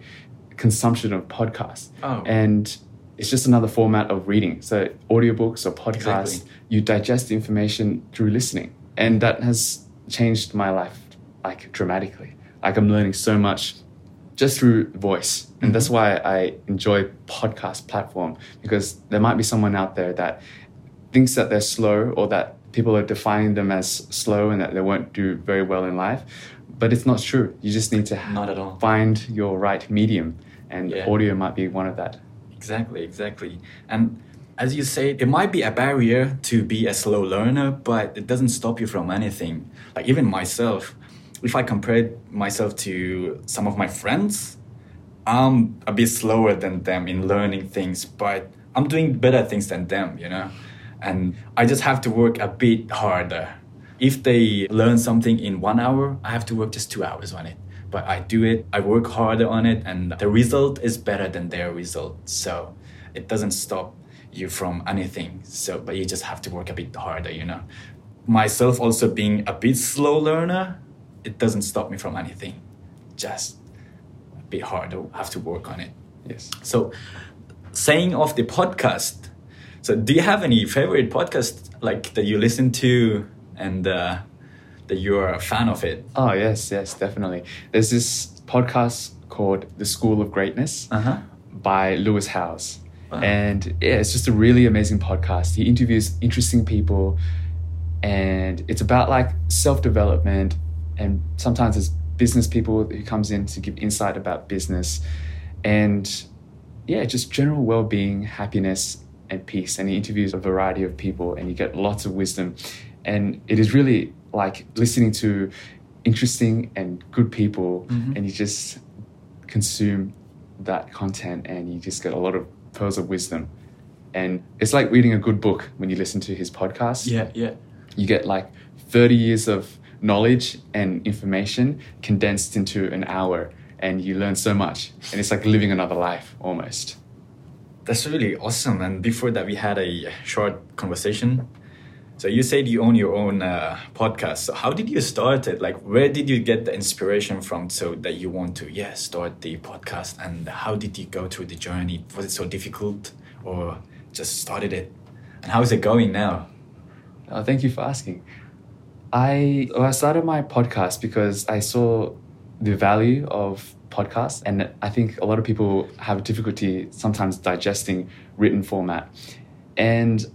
consumption 0.56 1.12
of 1.12 1.28
podcasts. 1.28 1.90
Oh. 2.02 2.24
And 2.26 2.76
it's 3.18 3.30
just 3.30 3.46
another 3.46 3.68
format 3.68 4.10
of 4.10 4.28
reading. 4.30 4.62
So 4.62 4.88
audiobooks 5.10 5.66
or 5.66 5.72
podcasts, 5.72 6.22
Exactly. 6.36 6.52
you 6.70 6.82
digest 6.82 7.30
information 7.32 8.08
through 8.14 8.30
listening. 8.30 8.74
And 8.96 9.20
that 9.22 9.44
has 9.44 9.86
changed 10.08 10.54
my 10.54 10.70
life 10.70 10.98
like 11.48 11.72
dramatically. 11.72 12.32
Like 12.64 12.76
I'm 12.78 12.90
learning 12.90 13.14
so 13.14 13.38
much 13.38 13.76
just 14.36 14.60
through 14.60 14.92
voice. 14.92 15.48
And 15.62 15.74
that's 15.74 15.90
mm-hmm. 15.90 15.94
why 15.96 16.38
I 16.38 16.38
enjoy 16.68 17.06
podcast 17.26 17.88
platform 17.88 18.38
because 18.62 18.86
there 19.10 19.20
might 19.20 19.38
be 19.42 19.44
someone 19.44 19.76
out 19.76 19.96
there 19.96 20.14
that 20.14 20.42
thinks 21.14 21.36
that 21.36 21.50
they're 21.50 21.70
slow 21.76 22.00
or 22.18 22.28
that 22.28 22.46
people 22.74 22.96
are 22.96 23.08
defining 23.16 23.54
them 23.56 23.72
as 23.72 23.88
slow 24.24 24.50
and 24.52 24.62
that 24.62 24.74
they 24.76 24.82
won't 24.82 25.14
do 25.14 25.36
very 25.52 25.64
well 25.72 25.84
in 25.86 25.96
life. 25.96 26.22
But 26.82 26.94
it's 26.94 27.06
not 27.12 27.20
true. 27.32 27.48
You 27.62 27.72
just 27.72 27.92
need 27.92 28.06
to 28.08 28.16
Not 28.34 28.50
at 28.50 28.60
all. 28.60 28.78
find 28.78 29.16
your 29.30 29.58
right 29.58 29.84
medium, 29.90 30.28
and 30.70 30.92
Yeah. 30.92 31.12
audio 31.12 31.34
might 31.34 31.56
be 31.56 31.68
one 31.80 31.88
of 31.92 31.96
that. 31.96 32.14
Exactly, 32.56 33.02
exactly. 33.04 33.54
And 33.90 34.02
as 34.58 34.76
you 34.78 34.84
say, 34.84 35.06
it 35.24 35.28
might 35.38 35.52
be 35.52 35.62
a 35.64 35.72
barrier 35.72 36.38
to 36.50 36.56
be 36.74 36.80
a 36.86 36.94
slow 36.94 37.22
learner, 37.36 37.72
but 37.72 38.06
it 38.20 38.26
doesn't 38.32 38.50
stop 38.60 38.80
you 38.82 38.88
from 38.88 39.10
anything. 39.10 39.56
Like 39.96 40.08
even 40.08 40.26
myself, 40.40 40.96
if 41.44 41.56
I 41.56 41.64
compare 41.64 42.12
myself 42.30 42.76
to 42.78 43.42
some 43.46 43.68
of 43.68 43.78
my 43.78 43.88
friends, 43.88 44.58
I'm 45.26 45.80
a 45.86 45.92
bit 45.92 46.08
slower 46.08 46.56
than 46.56 46.84
them 46.84 47.08
in 47.08 47.28
learning 47.28 47.70
things, 47.70 48.06
but 48.06 48.52
I'm 48.76 48.88
doing 48.88 49.18
better 49.20 49.44
things 49.44 49.68
than 49.68 49.88
them, 49.88 50.18
you 50.18 50.30
know? 50.30 50.50
And 51.02 51.36
I 51.56 51.66
just 51.66 51.82
have 51.82 52.02
to 52.02 52.10
work 52.10 52.40
a 52.40 52.48
bit 52.48 52.90
harder. 52.90 53.56
If 54.00 54.24
they 54.24 54.68
learn 54.70 54.98
something 54.98 55.40
in 55.40 55.60
one 55.60 55.80
hour, 55.80 56.18
I 56.24 56.32
have 56.32 56.46
to 56.48 56.56
work 56.56 56.72
just 56.72 56.92
two 56.92 57.04
hours 57.04 57.34
on 57.34 57.46
it. 57.46 57.58
But 57.90 58.06
I 58.06 58.20
do 58.20 58.44
it, 58.44 58.66
I 58.74 58.80
work 58.80 59.08
harder 59.08 59.48
on 59.48 59.66
it, 59.66 59.84
and 59.86 60.12
the 60.14 60.30
result 60.30 60.80
is 60.82 60.98
better 60.98 61.28
than 61.28 61.50
their 61.50 61.72
result. 61.72 62.30
So 62.30 62.76
it 63.14 63.28
doesn't 63.28 63.52
stop 63.52 63.96
you 64.32 64.50
from 64.50 64.84
anything. 64.88 65.42
So, 65.44 65.80
but 65.80 65.96
you 65.96 66.06
just 66.06 66.24
have 66.24 66.42
to 66.44 66.50
work 66.50 66.70
a 66.70 66.74
bit 66.74 66.96
harder, 66.96 67.32
you 67.32 67.46
know? 67.46 67.62
Myself 68.28 68.80
also 68.80 69.10
being 69.10 69.44
a 69.48 69.54
bit 69.54 69.78
slow 69.78 70.18
learner, 70.18 70.80
it 71.28 71.38
doesn't 71.38 71.64
stop 71.72 71.92
me 71.92 71.98
from 71.98 72.16
anything. 72.24 72.54
Just 73.16 73.58
a 74.40 74.44
bit 74.54 74.64
harder, 74.64 75.00
have 75.14 75.30
to 75.32 75.40
work 75.40 75.66
on 75.74 75.80
it. 75.86 75.92
Yes. 76.30 76.50
So, 76.64 76.92
saying 77.72 78.16
of 78.16 78.36
the 78.36 78.44
podcast, 78.44 79.30
so 79.82 79.96
do 79.96 80.14
you 80.14 80.22
have 80.22 80.44
any 80.44 80.66
favorite 80.66 81.10
podcast 81.10 81.54
like 81.82 82.14
that 82.16 82.26
you 82.26 82.38
listen 82.38 82.72
to 82.84 83.26
and 83.56 83.88
uh, 83.88 84.20
that 84.88 84.98
you're 85.06 85.30
a 85.30 85.40
fan 85.40 85.68
of 85.70 85.84
it? 85.84 86.06
Oh 86.16 86.34
yes, 86.34 86.72
yes, 86.72 86.94
definitely. 86.94 87.44
There's 87.72 87.90
this 87.90 88.08
podcast 88.46 89.12
called 89.30 89.66
The 89.78 89.86
School 89.86 90.22
of 90.22 90.32
Greatness 90.32 90.88
Uh 90.92 91.02
huh. 91.02 91.18
by 91.52 91.96
Lewis 91.96 92.28
Howes. 92.28 92.80
Wow. 93.12 93.20
And 93.22 93.66
yeah, 93.82 94.00
it's 94.02 94.12
just 94.14 94.28
a 94.28 94.32
really 94.34 94.66
amazing 94.66 95.00
podcast. 95.00 95.56
He 95.56 95.64
interviews 95.64 96.16
interesting 96.22 96.66
people 96.66 97.18
and 98.04 98.64
it's 98.68 98.82
about 98.82 99.10
like 99.10 99.30
self-development 99.50 100.56
and 100.98 101.22
sometimes 101.38 101.76
there's 101.76 101.90
business 101.90 102.48
people 102.48 102.84
who 102.86 103.04
comes 103.04 103.30
in 103.32 103.46
to 103.46 103.60
give 103.60 103.78
insight 103.78 104.18
about 104.18 104.48
business 104.50 105.02
and 105.64 106.24
yeah, 106.88 107.04
just 107.06 107.30
general 107.32 107.64
well-being, 107.64 108.24
happiness 108.24 109.04
and 109.30 109.46
peace. 109.46 109.78
And 109.78 109.90
he 109.90 109.98
interviews 109.98 110.34
a 110.34 110.38
variety 110.38 110.84
of 110.84 110.96
people 110.96 111.36
and 111.36 111.50
you 111.50 111.54
get 111.54 111.76
lots 111.76 112.06
of 112.06 112.14
wisdom. 112.14 112.56
And 113.04 113.42
it 113.48 113.60
is 113.60 113.74
really 113.74 114.14
like 114.34 114.66
listening 114.76 115.12
to 115.14 115.52
interesting 116.06 116.72
and 116.76 117.04
good 117.12 117.32
people 117.32 117.86
Mhm. 117.90 118.16
and 118.16 118.26
you 118.26 118.32
just 118.32 118.80
consume 119.48 120.14
that 120.64 120.92
content 120.94 121.46
and 121.48 121.72
you 121.74 121.80
just 121.80 122.02
get 122.02 122.14
a 122.14 122.18
lot 122.18 122.36
of 122.36 122.46
pearls 122.74 122.98
of 122.98 123.10
wisdom. 123.10 123.48
And 124.14 124.42
it's 124.60 124.74
like 124.74 124.90
reading 124.92 125.14
a 125.14 125.20
good 125.20 125.42
book 125.42 125.70
when 125.78 125.90
you 125.90 125.96
listen 125.98 126.22
to 126.22 126.34
his 126.36 126.50
podcast. 126.50 127.08
Yeah, 127.12 127.30
yeah. 127.34 127.52
You 127.96 128.08
get 128.08 128.26
like 128.26 128.50
30 128.90 129.16
years 129.16 129.48
of 129.48 129.78
knowledge 130.02 130.60
and 130.74 131.06
information 131.06 131.80
condensed 132.02 132.56
into 132.56 132.92
an 132.94 133.04
hour 133.06 133.52
and 133.80 134.02
you 134.02 134.16
learn 134.16 134.36
so 134.36 134.54
much. 134.54 134.92
And 135.12 135.20
it's 135.20 135.32
like 135.32 135.46
living 135.46 135.72
another 135.72 135.96
life 135.96 136.36
almost. 136.40 136.98
That's 137.84 138.06
really 138.06 138.36
awesome. 138.36 138.82
And 138.82 139.02
before 139.02 139.32
that, 139.32 139.46
we 139.46 139.56
had 139.56 139.78
a 139.78 140.12
short 140.26 140.76
conversation. 140.76 141.48
So 142.18 142.28
you 142.28 142.42
said 142.42 142.68
you 142.68 142.82
own 142.82 142.96
your 142.96 143.16
own 143.16 143.44
uh, 143.44 143.80
podcast. 143.94 144.38
So 144.38 144.54
how 144.54 144.72
did 144.72 144.90
you 144.90 145.02
start 145.02 145.48
it? 145.48 145.62
Like, 145.62 145.78
where 145.82 146.10
did 146.10 146.30
you 146.30 146.40
get 146.40 146.66
the 146.66 146.74
inspiration 146.74 147.42
from 147.42 147.70
so 147.70 147.94
that 147.96 148.16
you 148.16 148.30
want 148.32 148.58
to, 148.58 148.72
yeah, 148.72 148.96
start 148.96 149.42
the 149.42 149.58
podcast? 149.58 150.18
And 150.20 150.50
how 150.50 150.76
did 150.76 150.98
you 150.98 151.06
go 151.06 151.28
through 151.28 151.46
the 151.46 151.56
journey? 151.56 152.04
Was 152.16 152.26
it 152.26 152.32
so 152.32 152.46
difficult, 152.46 153.12
or 153.44 153.78
just 154.14 154.42
started 154.42 154.74
it? 154.74 154.92
And 155.44 155.52
how 155.52 155.62
is 155.62 155.72
it 155.72 155.82
going 155.82 156.12
now? 156.12 156.48
Oh, 157.30 157.44
thank 157.44 157.62
you 157.62 157.70
for 157.70 157.82
asking. 157.82 158.24
I 159.14 159.70
well, 159.72 159.84
I 159.84 159.92
started 159.92 160.26
my 160.26 160.42
podcast 160.42 161.02
because 161.02 161.48
I 161.48 161.60
saw 161.60 162.14
the 162.60 162.76
value 162.76 163.26
of 163.28 163.76
podcasts, 163.90 164.44
and 164.46 164.70
I 164.82 164.90
think 164.90 165.20
a 165.22 165.26
lot 165.26 165.40
of 165.40 165.46
people 165.46 165.90
have 165.98 166.24
difficulty 166.24 166.88
sometimes 166.92 167.38
digesting 167.38 168.10
written 168.38 168.64
format. 168.64 169.10
And 169.78 170.26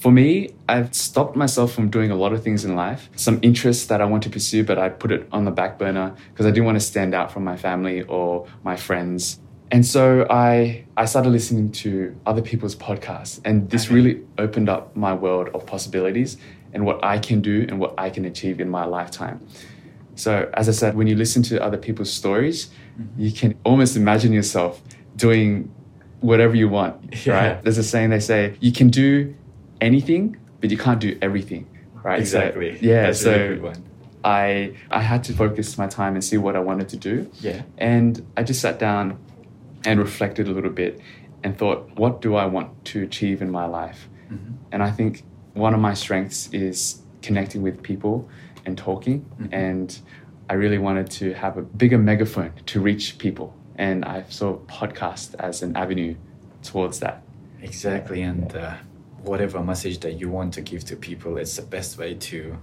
for 0.00 0.12
me, 0.12 0.50
I've 0.68 0.94
stopped 0.94 1.36
myself 1.36 1.72
from 1.72 1.88
doing 1.88 2.10
a 2.10 2.16
lot 2.16 2.32
of 2.32 2.42
things 2.44 2.64
in 2.64 2.76
life. 2.76 3.08
Some 3.16 3.38
interests 3.42 3.86
that 3.86 4.00
I 4.00 4.04
want 4.04 4.22
to 4.24 4.30
pursue, 4.30 4.62
but 4.62 4.78
I 4.78 4.88
put 4.90 5.10
it 5.10 5.26
on 5.32 5.44
the 5.44 5.50
back 5.50 5.78
burner 5.78 6.14
because 6.32 6.46
I 6.46 6.50
didn't 6.50 6.66
want 6.66 6.76
to 6.76 6.84
stand 6.84 7.14
out 7.14 7.32
from 7.32 7.44
my 7.44 7.56
family 7.56 8.02
or 8.02 8.46
my 8.62 8.76
friends. 8.76 9.40
And 9.70 9.84
so 9.84 10.26
I 10.30 10.84
I 10.96 11.06
started 11.06 11.30
listening 11.30 11.72
to 11.72 12.14
other 12.26 12.42
people's 12.42 12.76
podcasts, 12.76 13.40
and 13.44 13.70
this 13.70 13.90
really 13.90 14.22
opened 14.38 14.68
up 14.68 14.94
my 14.94 15.14
world 15.14 15.48
of 15.54 15.66
possibilities 15.66 16.36
and 16.72 16.84
what 16.84 17.04
I 17.04 17.18
can 17.18 17.40
do 17.40 17.64
and 17.68 17.78
what 17.78 17.94
I 17.98 18.10
can 18.10 18.24
achieve 18.24 18.60
in 18.60 18.68
my 18.68 18.84
lifetime. 18.84 19.40
So, 20.14 20.48
as 20.54 20.68
I 20.68 20.72
said, 20.72 20.96
when 20.96 21.06
you 21.06 21.14
listen 21.16 21.42
to 21.44 21.62
other 21.62 21.76
people's 21.76 22.10
stories, 22.12 22.70
you 23.18 23.30
can 23.32 23.54
almost 23.64 23.96
imagine 23.96 24.32
yourself 24.32 24.80
doing 25.16 25.70
whatever 26.20 26.54
you 26.56 26.68
want, 26.68 27.26
Yeah. 27.26 27.34
right? 27.34 27.62
There's 27.62 27.76
a 27.78 27.82
saying 27.82 28.10
they 28.10 28.20
say, 28.20 28.54
you 28.60 28.72
can 28.72 28.88
do 28.88 29.34
anything, 29.80 30.36
but 30.60 30.70
you 30.70 30.78
can't 30.78 31.00
do 31.00 31.18
everything, 31.20 31.66
right? 32.02 32.26
So, 32.26 32.38
Exactly. 32.40 32.78
yeah, 32.80 33.02
That's 33.06 33.20
so 33.20 33.30
really 33.32 33.48
good 33.56 33.62
one. 33.62 33.82
I 34.24 34.72
I 34.90 35.02
had 35.02 35.22
to 35.24 35.32
focus 35.34 35.76
my 35.78 35.86
time 35.86 36.14
and 36.14 36.24
see 36.24 36.38
what 36.38 36.56
I 36.56 36.60
wanted 36.60 36.88
to 36.88 36.96
do. 36.96 37.30
Yeah. 37.40 37.62
And 37.78 38.24
I 38.36 38.42
just 38.42 38.60
sat 38.60 38.78
down 38.78 39.18
and 39.84 40.00
reflected 40.00 40.48
a 40.48 40.50
little 40.52 40.70
bit 40.72 40.98
and 41.44 41.56
thought, 41.56 41.90
what 41.96 42.20
do 42.22 42.34
I 42.34 42.46
want 42.46 42.68
to 42.86 43.02
achieve 43.02 43.40
in 43.42 43.50
my 43.50 43.66
life? 43.66 44.08
Mhm. 44.32 44.54
And 44.72 44.82
I 44.82 44.90
think 44.90 45.22
one 45.56 45.74
of 45.74 45.80
my 45.80 45.94
strengths 45.94 46.48
is 46.52 47.00
connecting 47.22 47.62
with 47.62 47.82
people 47.82 48.28
and 48.66 48.76
talking. 48.76 49.24
Mhm. 49.40 49.48
And 49.52 49.98
I 50.48 50.54
really 50.54 50.78
wanted 50.78 51.10
to 51.12 51.32
have 51.34 51.56
a 51.56 51.62
bigger 51.62 51.98
megaphone 51.98 52.52
to 52.66 52.80
reach 52.80 53.18
people. 53.18 53.54
And 53.76 54.04
I 54.04 54.24
saw 54.28 54.58
podcast 54.68 55.34
as 55.38 55.62
an 55.62 55.76
avenue 55.76 56.14
towards 56.62 57.00
that. 57.00 57.22
Exactly, 57.62 58.22
and 58.22 58.54
uh, 58.54 58.74
whatever 59.22 59.62
message 59.62 59.98
that 60.00 60.20
you 60.20 60.30
want 60.30 60.54
to 60.54 60.60
give 60.60 60.84
to 60.84 60.96
people, 60.96 61.36
it's 61.38 61.56
the 61.56 61.62
best 61.62 61.98
way 61.98 62.14
to 62.14 62.56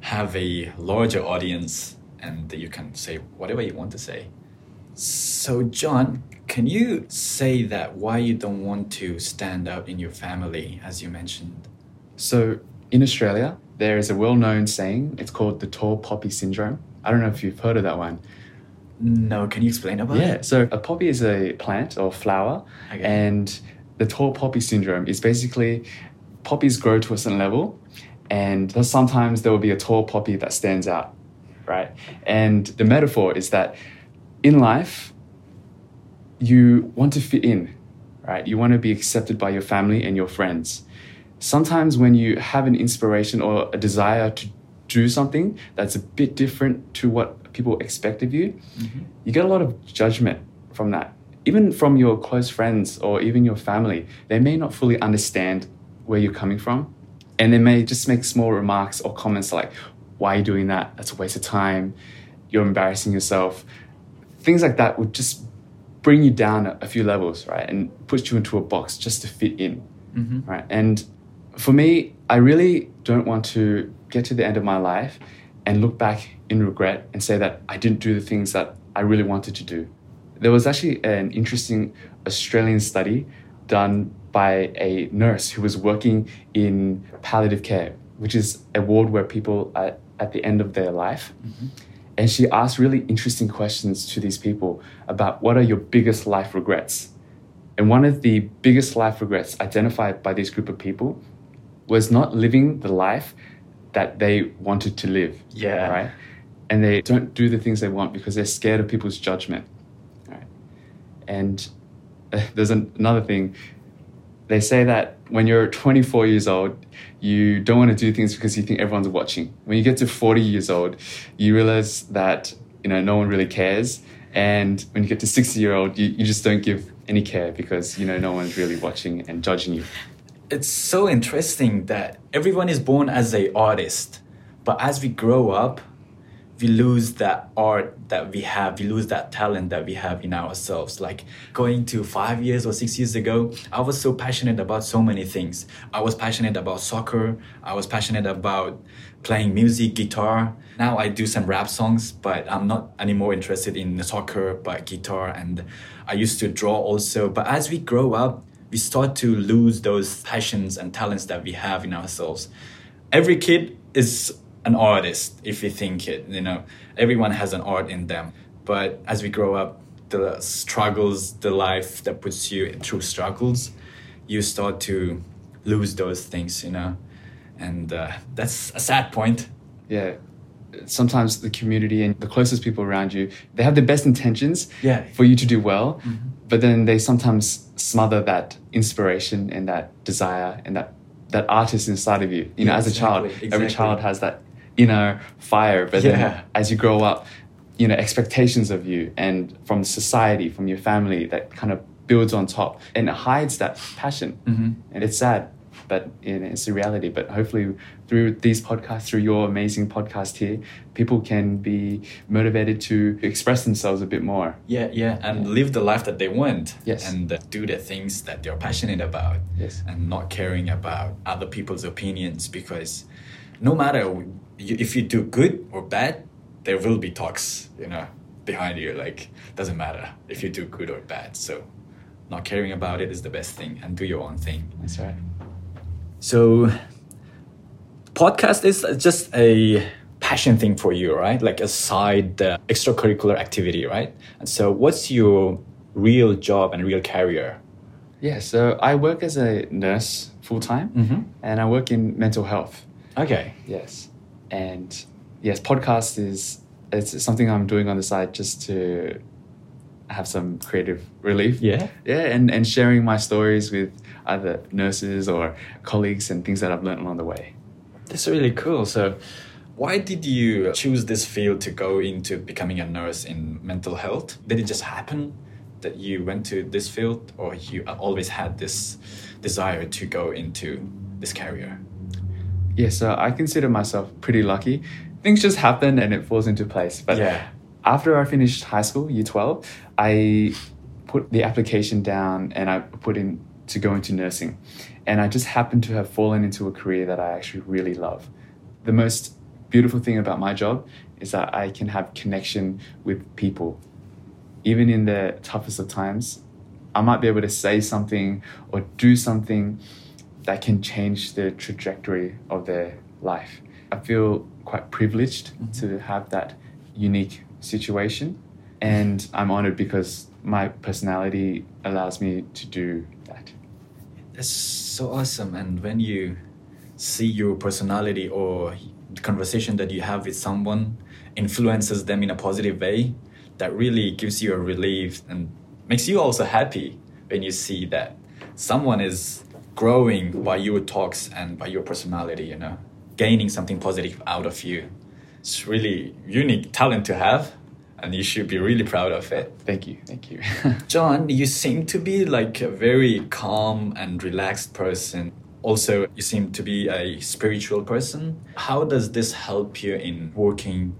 have 0.00 0.34
a 0.36 0.72
larger 0.78 1.22
audience, 1.24 1.96
and 2.20 2.52
you 2.52 2.68
can 2.68 2.94
say 2.94 3.18
whatever 3.36 3.62
you 3.62 3.74
want 3.74 3.92
to 3.92 3.98
say. 3.98 4.26
So, 4.94 5.62
John, 5.62 6.22
can 6.48 6.66
you 6.66 7.04
say 7.08 7.62
that 7.64 7.96
why 7.96 8.18
you 8.18 8.34
don't 8.34 8.64
want 8.64 8.90
to 8.92 9.18
stand 9.18 9.68
out 9.68 9.88
in 9.88 9.98
your 9.98 10.10
family, 10.10 10.80
as 10.82 11.02
you 11.02 11.08
mentioned? 11.08 11.68
So 12.16 12.58
in 12.90 13.02
Australia, 13.02 13.56
there 13.78 13.98
is 13.98 14.10
a 14.10 14.14
well 14.14 14.34
known 14.34 14.66
saying. 14.66 15.16
It's 15.18 15.30
called 15.30 15.60
the 15.60 15.66
tall 15.66 15.98
poppy 15.98 16.30
syndrome. 16.30 16.78
I 17.04 17.10
don't 17.10 17.20
know 17.20 17.28
if 17.28 17.42
you've 17.42 17.60
heard 17.60 17.76
of 17.76 17.82
that 17.84 17.98
one. 17.98 18.18
No, 18.98 19.46
can 19.46 19.62
you 19.62 19.68
explain 19.68 20.00
about 20.00 20.16
Yeah, 20.16 20.24
it? 20.24 20.28
Yeah, 20.36 20.40
so 20.42 20.68
a 20.72 20.78
poppy 20.78 21.08
is 21.08 21.22
a 21.22 21.52
plant 21.54 21.98
or 21.98 22.10
flower, 22.10 22.64
Okay. 22.92 23.02
and 23.02 23.60
the 23.98 24.06
tall 24.06 24.32
poppy 24.32 24.60
syndrome 24.60 25.06
is 25.06 25.20
basically 25.20 25.84
poppies 26.44 26.78
grow 26.78 26.98
to 27.00 27.12
a 27.12 27.18
certain 27.18 27.38
level, 27.38 27.78
and 28.30 28.72
sometimes 28.86 29.42
there 29.42 29.52
will 29.52 29.58
be 29.58 29.70
a 29.70 29.76
tall 29.76 30.04
poppy 30.04 30.36
that 30.36 30.52
stands 30.54 30.88
out, 30.88 31.14
right? 31.66 31.90
And 32.26 32.66
the 32.78 32.84
metaphor 32.84 33.36
is 33.36 33.50
that 33.50 33.74
in 34.42 34.58
life, 34.60 35.12
you 36.38 36.90
want 36.96 37.12
to 37.14 37.20
fit 37.20 37.44
in, 37.44 37.74
right? 38.26 38.46
You 38.46 38.56
want 38.56 38.72
to 38.72 38.78
be 38.78 38.92
accepted 38.92 39.36
by 39.36 39.50
your 39.50 39.62
family 39.62 40.04
and 40.04 40.16
your 40.16 40.28
friends. 40.28 40.85
Sometimes 41.38 41.98
when 41.98 42.14
you 42.14 42.36
have 42.36 42.66
an 42.66 42.74
inspiration 42.74 43.40
or 43.42 43.68
a 43.72 43.76
desire 43.76 44.30
to 44.30 44.48
do 44.88 45.08
something 45.08 45.58
that's 45.74 45.94
a 45.94 45.98
bit 45.98 46.34
different 46.36 46.94
to 46.94 47.10
what 47.10 47.52
people 47.52 47.78
expect 47.80 48.22
of 48.22 48.32
you, 48.32 48.58
you 49.24 49.32
get 49.32 49.44
a 49.44 49.48
lot 49.48 49.60
of 49.62 49.84
judgment 49.84 50.38
from 50.72 50.90
that. 50.92 51.12
Even 51.44 51.70
from 51.72 51.96
your 51.96 52.16
close 52.18 52.48
friends 52.48 52.98
or 52.98 53.20
even 53.20 53.44
your 53.44 53.56
family, 53.56 54.06
they 54.28 54.40
may 54.40 54.56
not 54.56 54.72
fully 54.72 54.98
understand 55.00 55.66
where 56.06 56.18
you're 56.18 56.32
coming 56.32 56.58
from. 56.58 56.92
And 57.38 57.52
they 57.52 57.58
may 57.58 57.82
just 57.84 58.08
make 58.08 58.24
small 58.24 58.52
remarks 58.52 59.00
or 59.00 59.12
comments 59.12 59.52
like, 59.52 59.70
why 60.18 60.34
are 60.34 60.38
you 60.38 60.44
doing 60.44 60.68
that? 60.68 60.96
That's 60.96 61.12
a 61.12 61.16
waste 61.16 61.36
of 61.36 61.42
time. 61.42 61.94
You're 62.48 62.62
embarrassing 62.66 63.12
yourself. 63.12 63.64
Things 64.40 64.62
like 64.62 64.78
that 64.78 64.98
would 64.98 65.12
just 65.12 65.42
bring 66.02 66.22
you 66.22 66.30
down 66.30 66.66
a, 66.80 66.86
few 66.86 67.02
levels, 67.04 67.46
right? 67.46 67.68
And 67.68 67.90
push 68.06 68.30
you 68.30 68.36
into 68.36 68.56
a 68.56 68.60
box 68.62 68.96
just 68.96 69.20
to 69.22 69.28
fit 69.28 69.60
in, 69.60 69.82
Mhm. 70.16 70.46
right? 70.46 70.64
And 70.70 71.04
for 71.56 71.72
me, 71.72 72.14
I 72.28 72.36
really 72.36 72.90
don't 73.02 73.26
want 73.26 73.44
to 73.46 73.92
get 74.10 74.24
to 74.26 74.34
the 74.34 74.44
end 74.44 74.56
of 74.56 74.64
my 74.64 74.76
life 74.76 75.18
and 75.64 75.80
look 75.80 75.98
back 75.98 76.28
in 76.48 76.64
regret 76.64 77.08
and 77.12 77.22
say 77.22 77.38
that 77.38 77.62
I 77.68 77.76
didn't 77.76 78.00
do 78.00 78.14
the 78.18 78.24
things 78.24 78.52
that 78.52 78.76
I 78.94 79.00
really 79.00 79.22
wanted 79.22 79.54
to 79.56 79.64
do. 79.64 79.88
There 80.38 80.52
was 80.52 80.66
actually 80.66 81.02
an 81.04 81.30
interesting 81.32 81.94
Australian 82.26 82.80
study 82.80 83.26
done 83.66 84.14
by 84.32 84.70
a 84.76 85.08
nurse 85.12 85.50
who 85.50 85.62
was 85.62 85.76
working 85.76 86.28
in 86.54 87.04
palliative 87.22 87.62
care. 87.62 87.96
which 88.18 88.34
is 88.34 88.64
a 88.74 88.80
ward 88.80 89.10
where 89.10 89.24
people 89.24 89.70
are 89.74 89.94
at 90.18 90.32
the 90.32 90.42
end 90.44 90.60
of 90.60 90.72
their 90.72 90.90
life. 90.90 91.32
Mm-hmm. 91.46 91.66
And 92.18 92.30
she 92.30 92.48
asked 92.48 92.78
really 92.78 93.00
interesting 93.08 93.48
questions 93.48 94.06
to 94.14 94.20
these 94.20 94.38
people 94.38 94.80
about 95.06 95.42
what 95.42 95.56
are 95.56 95.62
your 95.62 95.76
biggest 95.76 96.26
life 96.26 96.54
regrets. 96.54 97.10
And 97.76 97.90
one 97.90 98.06
of 98.06 98.22
the 98.22 98.40
biggest 98.62 98.96
life 98.96 99.20
regrets 99.20 99.60
identified 99.60 100.22
by 100.22 100.32
this 100.32 100.48
group 100.48 100.70
of 100.70 100.78
people 100.78 101.20
was 101.88 102.10
not 102.10 102.34
living 102.34 102.80
the 102.80 102.92
life 102.92 103.34
that 103.92 104.18
they 104.18 104.42
wanted 104.60 104.96
to 104.98 105.08
live. 105.08 105.40
Yeah. 105.50 105.88
Right? 105.88 106.10
And 106.68 106.82
they 106.82 107.00
don't 107.00 107.32
do 107.32 107.48
the 107.48 107.58
things 107.58 107.80
they 107.80 107.88
want 107.88 108.12
because 108.12 108.34
they're 108.34 108.44
scared 108.44 108.80
of 108.80 108.88
people's 108.88 109.18
judgment. 109.18 109.66
Right? 110.28 110.46
And 111.28 111.68
uh, 112.32 112.40
there's 112.54 112.70
an, 112.70 112.92
another 112.98 113.22
thing. 113.22 113.54
They 114.48 114.60
say 114.60 114.84
that 114.84 115.16
when 115.28 115.46
you're 115.46 115.66
24 115.66 116.26
years 116.26 116.46
old, 116.46 116.76
you 117.20 117.60
don't 117.60 117.78
want 117.78 117.90
to 117.90 117.96
do 117.96 118.12
things 118.12 118.34
because 118.34 118.56
you 118.56 118.62
think 118.62 118.80
everyone's 118.80 119.08
watching. 119.08 119.52
When 119.64 119.78
you 119.78 119.82
get 119.82 119.96
to 119.98 120.06
40 120.06 120.40
years 120.40 120.70
old, 120.70 120.96
you 121.36 121.54
realize 121.54 122.02
that 122.08 122.54
you 122.84 122.90
know 122.90 123.00
no 123.00 123.16
one 123.16 123.28
really 123.28 123.46
cares. 123.46 124.02
And 124.34 124.84
when 124.92 125.02
you 125.02 125.08
get 125.08 125.20
to 125.20 125.26
60 125.26 125.58
year 125.58 125.74
old, 125.74 125.98
you, 125.98 126.08
you 126.08 126.24
just 126.24 126.44
don't 126.44 126.62
give 126.62 126.92
any 127.08 127.22
care 127.22 127.50
because 127.50 127.98
you 127.98 128.06
know 128.06 128.18
no 128.18 128.32
one's 128.32 128.56
really 128.56 128.76
watching 128.76 129.28
and 129.28 129.42
judging 129.42 129.74
you. 129.74 129.84
It's 130.48 130.68
so 130.68 131.08
interesting 131.08 131.86
that 131.86 132.20
everyone 132.32 132.68
is 132.68 132.78
born 132.78 133.08
as 133.08 133.34
a 133.34 133.52
artist 133.52 134.20
but 134.62 134.80
as 134.80 135.02
we 135.02 135.08
grow 135.08 135.50
up 135.50 135.80
we 136.60 136.68
lose 136.68 137.14
that 137.14 137.50
art 137.56 137.98
that 138.08 138.32
we 138.32 138.40
have 138.42 138.78
we 138.78 138.86
lose 138.86 139.08
that 139.08 139.32
talent 139.32 139.70
that 139.70 139.84
we 139.84 139.94
have 139.94 140.24
in 140.24 140.32
ourselves. 140.32 141.00
Like 141.00 141.24
going 141.52 141.84
to 141.86 142.02
five 142.02 142.42
years 142.42 142.64
or 142.64 142.72
six 142.72 142.98
years 142.98 143.14
ago 143.14 143.52
i 143.72 143.80
was 143.80 144.00
so 144.00 144.12
passionate 144.12 144.60
about 144.60 144.84
so 144.84 145.02
many 145.02 145.24
things. 145.24 145.66
I 145.92 146.00
was 146.00 146.14
passionate 146.14 146.56
about 146.56 146.80
soccer. 146.80 147.36
I 147.62 147.74
was 147.74 147.86
passionate 147.86 148.26
about 148.26 148.80
playing 149.24 149.52
music 149.52 149.94
guitar. 149.94 150.56
Now 150.78 150.96
i 150.96 151.08
do 151.08 151.26
some 151.26 151.46
rap 151.46 151.68
songs 151.68 152.12
but 152.12 152.50
i'm 152.50 152.68
not 152.68 152.92
anymore 153.00 153.32
interested 153.32 153.76
in 153.76 154.00
soccer 154.04 154.54
but 154.54 154.86
guitar 154.86 155.28
and 155.28 155.64
i 156.06 156.12
used 156.14 156.38
to 156.38 156.48
draw 156.48 156.76
also. 156.76 157.28
But 157.28 157.48
as 157.48 157.68
we 157.68 157.78
grow 157.78 158.14
up 158.14 158.44
we 158.76 158.80
start 158.80 159.16
to 159.16 159.34
lose 159.34 159.80
those 159.80 160.20
passions 160.20 160.76
and 160.76 160.92
talents 160.92 161.24
that 161.30 161.42
we 161.42 161.52
have 161.52 161.82
in 161.82 161.94
ourselves. 161.94 162.50
Every 163.10 163.36
kid 163.38 163.74
is 163.94 164.36
an 164.66 164.74
artist 164.74 165.40
if 165.44 165.62
you 165.62 165.70
think 165.70 166.06
it, 166.06 166.28
you 166.28 166.42
know, 166.42 166.62
everyone 166.98 167.30
has 167.30 167.54
an 167.54 167.62
art 167.62 167.88
in 167.88 168.06
them. 168.06 168.34
But 168.66 169.00
as 169.06 169.22
we 169.22 169.30
grow 169.30 169.54
up, 169.54 169.80
the 170.10 170.38
struggles, 170.40 171.32
the 171.38 171.52
life 171.52 172.04
that 172.04 172.20
puts 172.20 172.52
you 172.52 172.74
through 172.84 173.00
struggles, 173.00 173.70
you 174.26 174.42
start 174.42 174.78
to 174.90 175.22
lose 175.64 175.94
those 175.94 176.20
things, 176.26 176.62
you 176.62 176.70
know, 176.70 176.98
and 177.58 177.90
uh, 177.94 178.12
that's 178.34 178.72
a 178.74 178.80
sad 178.80 179.10
point. 179.10 179.48
Yeah. 179.88 180.16
Sometimes 180.84 181.40
the 181.40 181.48
community 181.48 182.02
and 182.04 182.20
the 182.20 182.26
closest 182.26 182.62
people 182.62 182.84
around 182.84 183.14
you, 183.14 183.30
they 183.54 183.62
have 183.62 183.74
the 183.74 183.86
best 183.92 184.04
intentions 184.04 184.68
Yeah. 184.82 185.04
for 185.14 185.24
you 185.24 185.34
to 185.34 185.46
do 185.46 185.58
well, 185.60 186.02
but 186.48 186.60
then 186.60 186.84
they 186.84 186.98
sometimes 186.98 187.68
smother 187.76 188.22
that 188.22 188.56
inspiration 188.72 189.50
and 189.50 189.68
that 189.68 189.90
desire 190.04 190.60
and 190.64 190.76
that 190.76 190.92
that 191.30 191.44
artist 191.48 191.88
inside 191.88 192.22
of 192.22 192.32
you. 192.32 192.50
You 192.56 192.64
know, 192.66 192.72
Yeah, 192.72 192.78
as 192.78 192.86
a 192.86 192.92
child, 192.94 193.26
exactly, 193.26 193.52
every 193.52 193.68
child 193.68 193.98
has 194.00 194.20
that 194.20 194.42
inner 194.76 195.20
fire, 195.38 195.84
but 195.86 196.02
Yeah. 196.04 196.12
then 196.16 196.40
as 196.54 196.70
you 196.70 196.76
grow 196.76 197.00
up, 197.00 197.26
you 197.76 197.88
know, 197.88 197.96
expectations 197.96 198.70
of 198.70 198.86
you 198.86 199.12
and 199.16 199.52
from 199.64 199.82
society, 199.82 200.48
from 200.48 200.68
your 200.68 200.78
family, 200.78 201.26
that 201.26 201.50
kind 201.50 201.72
of 201.72 201.80
builds 202.06 202.32
on 202.32 202.46
top 202.46 202.80
and 202.94 203.10
hides 203.10 203.58
that 203.58 203.76
passion. 203.96 204.38
Mhm. 204.46 204.74
And 204.92 205.02
it's 205.02 205.18
sad, 205.18 205.48
but 205.88 206.10
it's 206.22 206.66
a 206.68 206.72
reality. 206.72 207.08
But 207.08 207.30
hopefully, 207.30 207.76
through 208.08 208.36
these 208.36 208.60
podcasts, 208.60 209.08
through 209.08 209.20
your 209.20 209.46
amazing 209.46 209.88
podcast 209.88 210.36
here, 210.36 210.60
people 210.94 211.20
can 211.20 211.58
be 211.58 212.02
motivated 212.28 212.80
to 212.82 213.18
express 213.22 213.64
themselves 213.64 214.02
a 214.02 214.06
bit 214.06 214.22
more. 214.22 214.56
Yeah, 214.66 214.88
yeah, 214.92 215.18
and 215.22 215.48
live 215.48 215.72
the 215.72 215.80
life 215.80 216.04
that 216.04 216.18
they 216.18 216.28
want. 216.28 216.76
Yes. 216.84 217.10
And 217.10 217.38
do 217.50 217.66
the 217.66 217.78
things 217.78 218.22
that 218.22 218.42
they're 218.42 218.56
passionate 218.56 219.00
about. 219.00 219.38
Yes. 219.56 219.82
And 219.86 220.08
not 220.08 220.30
caring 220.30 220.68
about 220.68 221.14
other 221.24 221.46
people's 221.46 221.84
opinions 221.84 222.48
because 222.48 223.04
no 223.60 223.74
matter 223.74 224.24
if 224.58 224.96
you 224.96 225.02
do 225.02 225.22
good 225.22 225.66
or 225.72 225.82
bad, 225.82 226.26
there 226.64 226.78
will 226.78 226.98
be 226.98 227.10
talks, 227.10 227.70
you 227.78 227.86
know, 227.86 228.06
behind 228.44 228.78
you. 228.78 228.92
Like, 228.92 229.28
doesn't 229.54 229.76
matter 229.76 230.10
if 230.28 230.42
you 230.42 230.48
do 230.48 230.64
good 230.64 230.90
or 230.90 231.00
bad. 231.00 231.36
So, 231.36 231.64
not 232.30 232.44
caring 232.44 232.72
about 232.72 233.00
it 233.00 233.10
is 233.10 233.22
the 233.22 233.30
best 233.30 233.52
thing 233.52 233.80
and 233.82 233.96
do 233.96 234.04
your 234.04 234.22
own 234.22 234.36
thing. 234.36 234.72
That's 234.80 234.98
right. 234.98 235.14
So, 236.30 236.72
podcast 238.14 238.64
is 238.64 238.84
just 238.98 239.32
a 239.32 239.86
passion 240.18 240.56
thing 240.58 240.76
for 240.76 240.92
you, 240.92 241.14
right? 241.14 241.40
Like 241.40 241.60
a 241.60 241.68
side 241.68 242.42
uh, 242.42 242.58
extracurricular 242.66 243.38
activity, 243.38 243.86
right? 243.86 244.12
And 244.40 244.48
so, 244.48 244.72
what's 244.72 245.08
your 245.08 245.60
real 245.94 246.34
job 246.34 246.74
and 246.74 246.84
real 246.84 247.00
career? 247.00 247.60
Yeah. 248.20 248.40
So 248.40 248.76
I 248.82 248.96
work 248.96 249.22
as 249.22 249.36
a 249.36 249.66
nurse 249.70 250.30
full 250.42 250.58
time, 250.58 250.88
Mhm. 250.96 251.24
and 251.44 251.60
I 251.60 251.64
work 251.66 251.92
in 251.92 252.18
mental 252.18 252.42
health. 252.42 252.84
Okay. 253.16 253.52
Yes. 253.64 254.08
And 254.50 254.88
yes, 255.42 255.60
podcast 255.60 256.18
is 256.18 256.58
it's 256.92 257.22
something 257.22 257.48
I'm 257.48 257.68
doing 257.68 257.88
on 257.88 257.96
the 257.96 258.02
side 258.02 258.34
just 258.34 258.62
to 258.66 259.20
have 260.08 260.26
some 260.26 260.58
creative 260.58 261.02
relief. 261.22 261.60
Yeah. 261.60 261.86
Yeah, 262.04 262.34
and, 262.34 262.50
and 262.50 262.66
sharing 262.66 263.04
my 263.04 263.16
stories 263.16 263.70
with 263.70 263.90
either 264.26 264.62
nurses 264.72 265.28
or 265.28 265.56
colleagues 265.82 266.30
and 266.30 266.44
things 266.44 266.60
that 266.60 266.72
I've 266.72 266.82
learned 266.84 267.00
along 267.00 267.16
the 267.16 267.24
way. 267.24 267.54
That's 268.08 268.26
really 268.28 268.52
cool. 268.52 268.86
So, 268.86 269.16
why 269.76 269.98
did 269.98 270.24
you 270.24 270.72
choose 270.72 271.04
this 271.04 271.24
field 271.26 271.60
to 271.62 271.70
go 271.70 271.98
into 271.98 272.38
becoming 272.38 272.80
a 272.80 272.86
nurse 272.86 273.24
in 273.24 273.58
mental 273.66 273.96
health? 273.96 274.38
Did 274.46 274.58
it 274.60 274.64
just 274.64 274.82
happen 274.82 275.34
that 275.82 275.96
you 275.96 276.24
went 276.24 276.46
to 276.46 276.62
this 276.62 276.88
field, 276.88 277.32
or 277.36 277.54
you 277.54 277.84
always 277.98 278.28
had 278.28 278.58
this 278.58 278.96
desire 279.40 279.84
to 279.84 280.06
go 280.06 280.30
into 280.30 280.88
this 281.20 281.32
career? 281.32 281.78
Yeah, 282.76 282.88
so 282.90 283.14
I 283.16 283.30
consider 283.30 283.68
myself 283.68 284.10
pretty 284.20 284.42
lucky. 284.42 284.82
Things 285.22 285.42
just 285.42 285.58
happen 285.58 285.98
and 285.98 286.14
it 286.14 286.24
falls 286.24 286.46
into 286.46 286.64
place. 286.64 287.00
But 287.00 287.18
Yeah. 287.18 287.48
after 287.84 288.18
I 288.18 288.24
finished 288.24 288.64
high 288.64 288.82
school, 288.82 289.10
year 289.10 289.24
12, 289.24 289.66
I 289.98 290.54
put 291.06 291.32
the 291.32 291.42
application 291.42 292.02
down 292.02 292.52
and 292.54 292.68
I 292.70 292.80
put 292.80 293.16
in 293.16 293.40
to 293.68 293.78
go 293.78 293.94
into 293.94 294.12
nursing. 294.12 294.58
And 295.06 295.20
I 295.20 295.28
just 295.28 295.46
happened 295.46 295.84
to 295.84 295.94
have 295.94 296.08
fallen 296.08 296.44
into 296.44 296.66
a 296.68 296.72
career 296.72 297.06
that 297.06 297.20
I 297.20 297.32
actually 297.32 297.60
really 297.60 297.94
love. 297.94 298.28
The 298.84 298.92
most 298.92 299.34
beautiful 299.70 300.00
thing 300.00 300.18
about 300.18 300.38
my 300.38 300.54
job 300.54 300.86
is 301.20 301.32
that 301.32 301.54
I 301.54 301.70
can 301.70 301.88
have 301.88 302.14
connection 302.14 302.80
with 303.04 303.36
people. 303.36 303.80
Even 304.64 304.88
in 304.88 305.04
the 305.04 305.38
toughest 305.42 305.78
of 305.78 305.88
times, 305.88 306.42
I 306.94 307.00
might 307.00 307.20
be 307.20 307.28
able 307.28 307.42
to 307.42 307.48
say 307.48 307.80
something 307.80 308.42
or 308.70 308.80
do 308.96 309.16
something 309.16 309.78
that 310.44 310.62
can 310.62 310.80
change 310.80 311.34
the 311.34 311.50
trajectory 311.50 312.38
of 312.48 312.66
their 312.66 312.98
life. 313.20 313.60
I 313.92 313.98
feel 313.98 314.46
quite 314.64 314.90
privileged 314.90 315.52
mm-hmm. 315.52 315.72
to 315.80 315.98
have 315.98 316.30
that 316.30 316.54
unique 316.94 317.42
situation, 317.60 318.42
and 318.80 319.28
I'm 319.34 319.50
honored 319.50 319.76
because 319.76 320.28
my 320.42 320.68
personality 320.68 321.66
allows 321.84 322.20
me 322.20 322.44
to 322.54 322.66
do. 322.66 323.06
That's 324.36 324.50
so 324.50 325.12
awesome. 325.12 325.54
And 325.54 325.82
when 325.82 325.98
you 325.98 326.36
see 326.96 327.24
your 327.24 327.54
personality 327.54 328.28
or 328.28 328.76
the 329.14 329.22
conversation 329.22 329.76
that 329.78 329.90
you 329.90 330.02
have 330.02 330.26
with 330.26 330.36
someone 330.36 330.98
influences 331.36 332.04
them 332.04 332.22
in 332.22 332.28
a 332.28 332.34
positive 332.34 332.78
way, 332.78 333.14
that 333.56 333.72
really 333.72 334.10
gives 334.10 334.42
you 334.42 334.52
a 334.52 334.58
relief 334.58 335.22
and 335.30 335.48
makes 335.88 336.06
you 336.06 336.20
also 336.20 336.44
happy 336.44 336.98
when 337.28 337.42
you 337.42 337.50
see 337.50 337.86
that 337.86 338.18
someone 338.56 339.00
is 339.00 339.42
growing 339.74 340.42
by 340.42 340.56
your 340.56 340.80
talks 340.80 341.30
and 341.34 341.56
by 341.58 341.66
your 341.66 341.82
personality, 341.82 342.44
you 342.44 342.56
know, 342.56 342.76
gaining 343.16 343.48
something 343.48 343.80
positive 343.80 344.22
out 344.26 344.44
of 344.44 344.62
you. 344.64 344.90
It's 345.40 345.66
really 345.66 346.14
unique 346.26 346.72
talent 346.72 347.06
to 347.06 347.14
have, 347.14 347.55
and 348.00 348.14
you 348.14 348.22
should 348.22 348.48
be 348.48 348.58
really 348.58 348.84
proud 348.84 349.12
of 349.12 349.30
it. 349.32 349.52
Thank 349.64 349.86
you, 349.86 349.98
thank 350.06 350.30
you. 350.30 350.40
John, 350.88 351.28
you 351.28 351.46
seem 351.46 351.86
to 351.86 351.98
be 351.98 352.24
like 352.24 352.60
a 352.60 352.68
very 352.68 353.20
calm 353.30 353.94
and 353.96 354.22
relaxed 354.22 354.74
person. 354.74 355.32
Also, 355.62 356.06
you 356.14 356.22
seem 356.22 356.52
to 356.52 356.62
be 356.62 356.88
a 356.88 357.20
spiritual 357.20 357.82
person. 357.82 358.40
How 358.56 358.84
does 358.84 359.12
this 359.12 359.32
help 359.32 359.82
you 359.82 359.96
in 359.96 360.32
working 360.34 360.96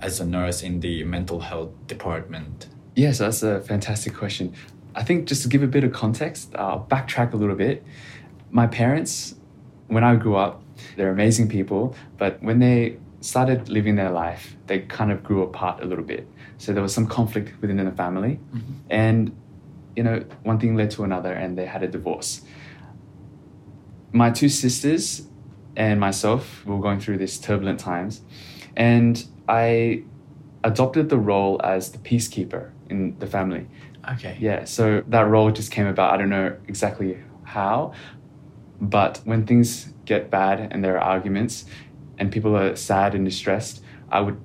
as 0.00 0.20
a 0.20 0.26
nurse 0.26 0.62
in 0.62 0.80
the 0.80 1.02
mental 1.04 1.40
health 1.40 1.70
department? 1.86 2.68
Yes, 2.94 3.18
that's 3.18 3.42
a 3.42 3.60
fantastic 3.62 4.14
question. 4.14 4.54
I 4.94 5.02
think 5.02 5.26
just 5.26 5.42
to 5.42 5.48
give 5.48 5.62
a 5.62 5.66
bit 5.66 5.82
of 5.82 5.92
context, 5.92 6.54
I'll 6.54 6.86
backtrack 6.88 7.32
a 7.32 7.36
little 7.36 7.56
bit. 7.56 7.82
My 8.50 8.68
parents, 8.68 9.34
when 9.88 10.04
I 10.04 10.14
grew 10.14 10.36
up, 10.36 10.62
they're 10.96 11.10
amazing 11.10 11.48
people, 11.48 11.96
but 12.18 12.40
when 12.42 12.60
they 12.60 12.98
started 13.24 13.70
living 13.70 13.96
their 13.96 14.10
life, 14.10 14.54
they 14.66 14.80
kind 14.80 15.10
of 15.10 15.24
grew 15.24 15.42
apart 15.42 15.82
a 15.82 15.86
little 15.86 16.04
bit. 16.04 16.28
So 16.58 16.74
there 16.74 16.82
was 16.82 16.92
some 16.92 17.06
conflict 17.06 17.58
within 17.62 17.82
the 17.82 17.90
family, 17.90 18.38
mm-hmm. 18.54 18.72
and 18.90 19.34
you 19.96 20.02
know, 20.02 20.24
one 20.42 20.58
thing 20.58 20.76
led 20.76 20.90
to 20.92 21.04
another, 21.04 21.32
and 21.32 21.56
they 21.56 21.64
had 21.64 21.82
a 21.82 21.88
divorce. 21.88 22.42
My 24.12 24.30
two 24.30 24.50
sisters, 24.50 25.26
and 25.74 25.98
myself 25.98 26.64
we 26.66 26.74
were 26.74 26.82
going 26.82 27.00
through 27.00 27.18
these 27.18 27.38
turbulent 27.38 27.80
times, 27.80 28.20
and 28.76 29.24
I 29.48 30.04
adopted 30.62 31.08
the 31.08 31.18
role 31.18 31.60
as 31.64 31.92
the 31.92 31.98
peacekeeper 31.98 32.72
in 32.90 33.18
the 33.20 33.26
family. 33.26 33.66
Okay. 34.12 34.36
Yeah, 34.38 34.64
so 34.64 35.02
that 35.08 35.22
role 35.22 35.50
just 35.50 35.70
came 35.70 35.86
about. 35.86 36.12
I 36.12 36.18
don't 36.18 36.28
know 36.28 36.56
exactly 36.68 37.18
how, 37.44 37.94
but 38.80 39.22
when 39.24 39.46
things 39.46 39.94
get 40.04 40.30
bad 40.30 40.68
and 40.70 40.84
there 40.84 40.96
are 40.98 41.04
arguments 41.16 41.64
and 42.18 42.32
people 42.32 42.56
are 42.56 42.76
sad 42.76 43.14
and 43.14 43.24
distressed, 43.24 43.82
I 44.10 44.20
would 44.20 44.40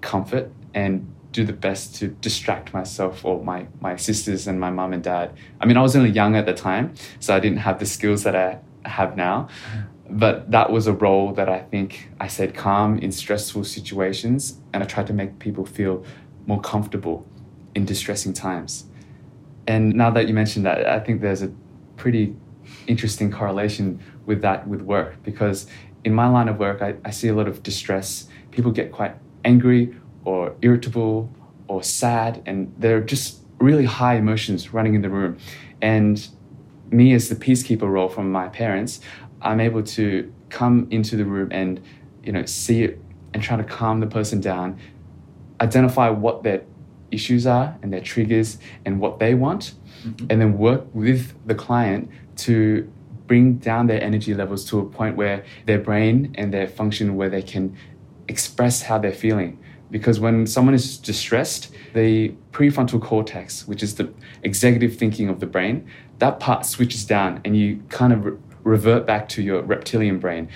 comfort 0.00 0.50
and 0.74 1.10
do 1.32 1.44
the 1.44 1.52
best 1.52 1.96
to 1.96 2.08
distract 2.08 2.72
myself 2.72 3.24
or 3.24 3.42
my, 3.42 3.66
my 3.80 3.96
sisters 3.96 4.46
and 4.46 4.60
my 4.60 4.70
mum 4.70 4.92
and 4.92 5.02
dad. 5.02 5.36
I 5.60 5.66
mean, 5.66 5.76
I 5.76 5.82
was 5.82 5.96
only 5.96 6.10
young 6.10 6.36
at 6.36 6.46
the 6.46 6.54
time, 6.54 6.94
so 7.18 7.34
I 7.34 7.40
didn't 7.40 7.58
have 7.58 7.80
the 7.80 7.86
skills 7.86 8.22
that 8.22 8.36
I 8.36 8.60
have 8.88 9.16
now. 9.16 9.48
Mm-hmm. 9.72 10.18
But 10.18 10.50
that 10.52 10.70
was 10.70 10.86
a 10.86 10.92
role 10.92 11.32
that 11.32 11.48
I 11.48 11.60
think 11.60 12.10
I 12.20 12.28
said 12.28 12.54
calm 12.54 12.98
in 12.98 13.10
stressful 13.10 13.64
situations, 13.64 14.60
and 14.72 14.82
I 14.82 14.86
tried 14.86 15.08
to 15.08 15.12
make 15.12 15.38
people 15.38 15.66
feel 15.66 16.04
more 16.46 16.60
comfortable 16.60 17.26
in 17.74 17.84
distressing 17.84 18.32
times. 18.32 18.84
And 19.66 19.94
now 19.94 20.10
that 20.10 20.28
you 20.28 20.34
mentioned 20.34 20.66
that, 20.66 20.86
I 20.86 21.00
think 21.00 21.20
there's 21.20 21.42
a 21.42 21.50
pretty 21.96 22.36
interesting 22.86 23.30
correlation 23.30 24.00
with 24.26 24.42
that 24.42 24.66
with 24.68 24.82
work 24.82 25.22
because 25.22 25.66
in 26.04 26.14
my 26.14 26.28
line 26.28 26.48
of 26.48 26.58
work, 26.58 26.82
I, 26.82 26.94
I 27.04 27.10
see 27.10 27.28
a 27.28 27.34
lot 27.34 27.48
of 27.48 27.62
distress. 27.62 28.28
People 28.50 28.70
get 28.70 28.92
quite 28.92 29.14
angry 29.44 29.94
or 30.24 30.54
irritable 30.62 31.30
or 31.66 31.82
sad, 31.82 32.42
and 32.46 32.72
they're 32.78 33.00
just 33.00 33.40
really 33.58 33.84
high 33.84 34.16
emotions 34.16 34.72
running 34.72 34.94
in 34.94 35.02
the 35.02 35.08
room. 35.08 35.38
And 35.80 36.26
me, 36.90 37.14
as 37.14 37.28
the 37.28 37.34
peacekeeper 37.34 37.90
role 37.90 38.08
from 38.08 38.30
my 38.30 38.48
parents, 38.48 39.00
I'm 39.40 39.60
able 39.60 39.82
to 39.82 40.32
come 40.50 40.86
into 40.90 41.16
the 41.16 41.24
room 41.24 41.48
and 41.50 41.82
you 42.22 42.32
know 42.32 42.44
see 42.44 42.84
it 42.84 43.00
and 43.32 43.42
try 43.42 43.56
to 43.56 43.64
calm 43.64 44.00
the 44.00 44.06
person 44.06 44.40
down, 44.40 44.78
identify 45.60 46.08
what 46.08 46.42
their 46.42 46.62
issues 47.10 47.46
are 47.46 47.76
and 47.82 47.92
their 47.92 48.00
triggers 48.00 48.58
and 48.84 49.00
what 49.00 49.18
they 49.18 49.34
want, 49.34 49.74
mm-hmm. 50.04 50.26
and 50.30 50.40
then 50.40 50.58
work 50.58 50.84
with 50.94 51.34
the 51.46 51.54
client 51.54 52.10
to 52.36 52.90
bring 53.26 53.56
down 53.56 53.86
their 53.86 54.02
energy 54.02 54.34
levels 54.34 54.64
to 54.66 54.78
a 54.78 54.84
point 54.84 55.16
where 55.16 55.44
their 55.66 55.78
brain 55.78 56.34
and 56.36 56.52
their 56.52 56.66
function 56.66 57.16
where 57.16 57.30
they 57.30 57.42
can 57.42 57.76
express 58.28 58.82
how 58.82 58.98
they're 58.98 59.12
feeling. 59.12 59.58
Because 59.90 60.18
when 60.18 60.46
someone 60.46 60.74
is 60.74 60.98
distressed, 60.98 61.72
the 61.94 62.34
prefrontal 62.52 63.00
cortex, 63.00 63.66
which 63.68 63.82
is 63.82 63.94
the 63.94 64.12
executive 64.42 64.96
thinking 64.96 65.28
of 65.28 65.40
the 65.40 65.46
brain, 65.46 65.88
that 66.18 66.40
part 66.40 66.66
switches 66.66 67.04
down 67.04 67.40
and 67.44 67.56
you 67.56 67.82
kind 67.88 68.12
of 68.12 68.24
re- 68.24 68.36
revert 68.62 69.06
back 69.06 69.28
to 69.30 69.42
your 69.42 69.62
reptilian 69.62 70.18
brain, 70.18 70.48